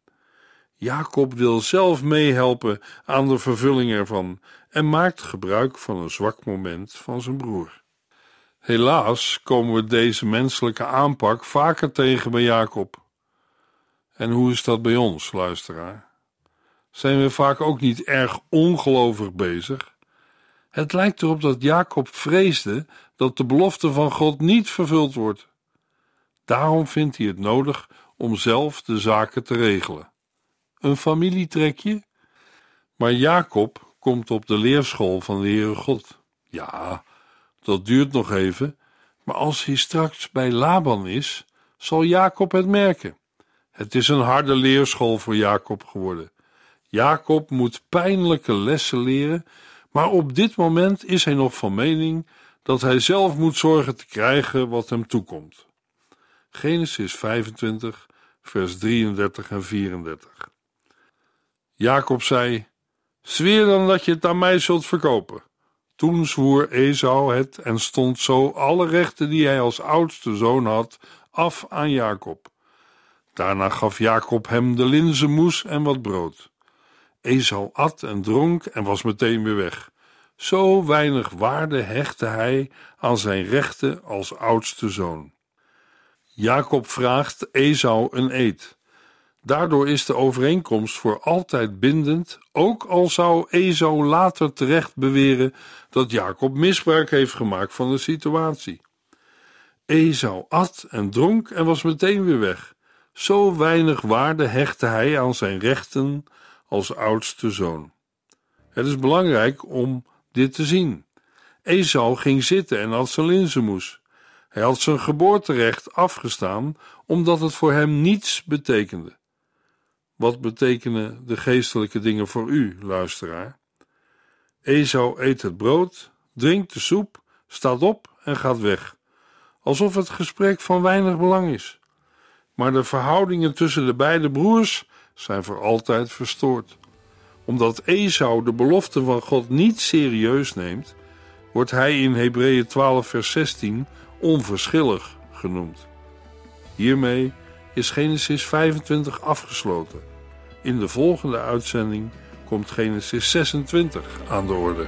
Jacob 0.76 1.34
wil 1.34 1.60
zelf 1.60 2.04
meehelpen 2.04 2.82
aan 3.06 3.28
de 3.28 3.38
vervulling 3.38 3.92
ervan 3.92 4.40
en 4.70 4.90
maakt 4.90 5.22
gebruik 5.22 5.78
van 5.78 5.98
een 5.98 6.10
zwak 6.10 6.46
moment 6.46 6.94
van 6.94 7.22
zijn 7.22 7.38
broer. 7.38 7.84
Helaas 8.60 9.40
komen 9.44 9.74
we 9.74 9.84
deze 9.84 10.26
menselijke 10.26 10.86
aanpak 10.86 11.44
vaker 11.44 11.92
tegen 11.92 12.32
bij 12.32 12.42
Jacob. 12.42 13.04
En 14.14 14.32
hoe 14.32 14.52
is 14.52 14.64
dat 14.64 14.82
bij 14.82 14.96
ons, 14.96 15.32
luisteraar? 15.32 16.08
Zijn 16.92 17.22
we 17.22 17.30
vaak 17.30 17.62
ook 17.62 17.82
niet 17.82 18.04
erg 18.04 18.40
ongelovig 18.50 19.34
bezig? 19.34 19.94
Het 20.70 20.94
lijkt 20.94 21.22
erop 21.22 21.42
dat 21.42 21.62
Jacob 21.62 22.08
vreesde 22.08 22.86
dat 23.16 23.38
de 23.38 23.46
belofte 23.46 23.92
van 23.92 24.12
God 24.12 24.40
niet 24.40 24.70
vervuld 24.70 25.14
wordt. 25.14 25.48
Daarom 26.46 26.88
vindt 26.88 27.18
hij 27.18 27.28
het 27.28 27.40
nodig 27.40 27.90
om 28.18 28.36
zelf 28.36 28.82
de 28.82 29.00
zaken 29.00 29.44
te 29.44 29.56
regelen. 29.56 30.14
Een 30.86 30.98
familietrekje? 30.98 32.04
Maar 32.96 33.14
Jacob 33.14 33.96
komt 34.00 34.32
op 34.32 34.46
de 34.46 34.58
leerschool 34.58 35.22
van 35.22 35.42
de 35.42 35.48
Heere 35.48 35.76
God. 35.76 36.20
Ja, 36.50 37.04
dat 37.64 37.86
duurt 37.86 38.12
nog 38.12 38.32
even, 38.32 38.78
maar 39.24 39.36
als 39.36 39.66
hij 39.66 39.76
straks 39.76 40.32
bij 40.32 40.52
Laban 40.52 41.08
is, 41.08 41.46
zal 41.78 42.04
Jacob 42.04 42.52
het 42.52 42.68
merken. 42.68 43.18
Het 43.72 43.96
is 43.96 44.08
een 44.08 44.22
harde 44.22 44.56
leerschool 44.56 45.18
voor 45.18 45.36
Jacob 45.36 45.84
geworden. 45.84 46.32
Jacob 46.88 47.50
moet 47.50 47.82
pijnlijke 47.90 48.54
lessen 48.54 49.00
leren, 49.00 49.46
maar 49.92 50.10
op 50.10 50.36
dit 50.36 50.56
moment 50.56 51.06
is 51.06 51.26
hij 51.26 51.34
nog 51.34 51.56
van 51.56 51.74
mening 51.74 52.28
dat 52.64 52.82
hij 52.82 53.00
zelf 53.00 53.38
moet 53.38 53.56
zorgen 53.58 53.96
te 53.96 54.06
krijgen 54.06 54.70
wat 54.70 54.90
hem 54.90 55.08
toekomt. 55.08 55.66
Genesis 56.50 57.16
25, 57.16 58.10
vers 58.42 58.78
33 58.78 59.52
en 59.52 59.64
34. 59.64 60.35
Jacob 61.78 62.22
zei: 62.24 62.68
Zweer 63.22 63.66
dan 63.66 63.88
dat 63.88 64.06
je 64.06 64.12
het 64.12 64.26
aan 64.26 64.38
mij 64.38 64.60
zult 64.60 64.86
verkopen. 64.86 65.44
Toen 65.96 66.26
zwoer 66.26 66.72
Esau 66.72 67.36
het 67.36 67.58
en 67.58 67.80
stond 67.80 68.20
zo 68.20 68.50
alle 68.50 68.88
rechten 68.88 69.30
die 69.30 69.48
hij 69.48 69.60
als 69.60 69.82
oudste 69.82 70.36
zoon 70.36 70.66
had 70.66 71.00
af 71.32 71.66
aan 71.70 71.92
Jacob. 71.92 72.48
Daarna 73.34 73.70
gaf 73.70 73.98
Jacob 73.98 74.48
hem 74.48 74.76
de 74.76 74.86
linzenmoes 74.86 75.66
en 75.66 75.84
wat 75.84 76.02
brood. 76.02 76.52
Esau 77.22 77.70
at 77.74 78.04
en 78.04 78.22
dronk 78.22 78.66
en 78.66 78.84
was 78.84 79.02
meteen 79.02 79.44
weer 79.44 79.56
weg. 79.56 79.92
Zo 80.36 80.86
weinig 80.86 81.30
waarde 81.30 81.82
hechtte 81.82 82.26
hij 82.26 82.72
aan 82.98 83.18
zijn 83.18 83.46
rechten 83.46 84.04
als 84.04 84.38
oudste 84.38 84.90
zoon. 84.90 85.34
Jacob 86.24 86.88
vraagt 86.88 87.48
Esau 87.52 88.08
een 88.18 88.32
eed. 88.40 88.78
Daardoor 89.46 89.90
is 89.90 90.06
de 90.06 90.16
overeenkomst 90.16 90.98
voor 90.98 91.20
altijd 91.20 91.80
bindend, 91.80 92.40
ook 92.52 92.84
al 92.84 93.10
zou 93.10 93.46
Esau 93.50 94.06
later 94.06 94.54
terecht 94.54 94.96
beweren 94.96 95.54
dat 95.90 96.12
Jacob 96.12 96.56
misbruik 96.56 97.10
heeft 97.10 97.34
gemaakt 97.34 97.74
van 97.74 97.92
de 97.92 97.98
situatie. 97.98 98.82
Esau 99.86 100.46
at 100.50 100.86
en 100.90 101.10
dronk 101.10 101.50
en 101.50 101.66
was 101.66 101.84
meteen 101.84 102.26
weer 102.26 102.40
weg. 102.40 102.74
Zo 103.14 103.58
weinig 103.58 104.02
waarde 104.02 104.46
hechtte 104.48 104.86
hij 104.86 105.20
aan 105.20 105.36
zijn 105.36 105.60
rechten 105.60 106.26
als 106.68 106.96
oudste 106.96 107.50
zoon. 107.50 107.92
Het 108.70 108.86
is 108.86 109.00
belangrijk 109.00 109.70
om 109.70 110.06
dit 110.32 110.54
te 110.54 110.66
zien. 110.66 111.06
Esau 111.64 112.16
ging 112.16 112.44
zitten 112.44 112.80
en 112.80 112.92
had 112.92 113.10
zijn 113.10 113.28
linzenmoes. 113.28 114.02
Hij 114.50 114.64
had 114.64 114.80
zijn 114.80 115.00
geboorterecht 115.00 115.94
afgestaan 115.94 116.78
omdat 117.06 117.40
het 117.40 117.54
voor 117.54 117.72
hem 117.72 118.02
niets 118.02 118.44
betekende. 118.44 119.18
Wat 120.16 120.42
betekenen 120.42 121.24
de 121.26 121.38
geestelijke 121.38 122.00
dingen 122.00 122.28
voor 122.28 122.50
u, 122.50 122.78
luisteraar? 122.82 123.60
Esau 124.62 125.22
eet 125.22 125.42
het 125.42 125.58
brood, 125.58 126.12
drinkt 126.34 126.74
de 126.74 126.80
soep, 126.80 127.22
staat 127.48 127.82
op 127.82 128.08
en 128.24 128.38
gaat 128.38 128.60
weg, 128.60 128.96
alsof 129.62 129.96
het 129.96 130.10
gesprek 130.10 130.60
van 130.62 130.82
weinig 130.82 131.18
belang 131.18 131.54
is. 131.54 131.80
Maar 132.54 132.72
de 132.72 132.84
verhoudingen 132.84 133.54
tussen 133.54 133.86
de 133.86 133.96
beide 133.96 134.32
broers 134.32 134.88
zijn 135.14 135.44
voor 135.44 135.62
altijd 135.62 136.12
verstoord. 136.12 136.78
Omdat 137.46 137.82
Esau 137.86 138.44
de 138.44 138.54
belofte 138.54 139.04
van 139.04 139.22
God 139.22 139.50
niet 139.50 139.80
serieus 139.80 140.54
neemt, 140.54 140.96
wordt 141.54 141.72
hij 141.72 142.02
in 142.02 142.14
Hebreeën 142.14 142.66
12 142.66 143.08
vers 143.08 143.32
16 143.32 143.86
onverschillig 144.20 145.18
genoemd. 145.32 145.88
Hiermee 146.76 147.34
is 147.76 147.90
Genesis 147.90 148.46
25 148.46 149.22
afgesloten. 149.22 150.00
In 150.62 150.80
de 150.80 150.88
volgende 150.88 151.40
uitzending 151.40 152.10
komt 152.46 152.72
Genesis 152.72 153.32
26 153.32 154.02
aan 154.30 154.48
de 154.48 154.54
orde. 154.54 154.88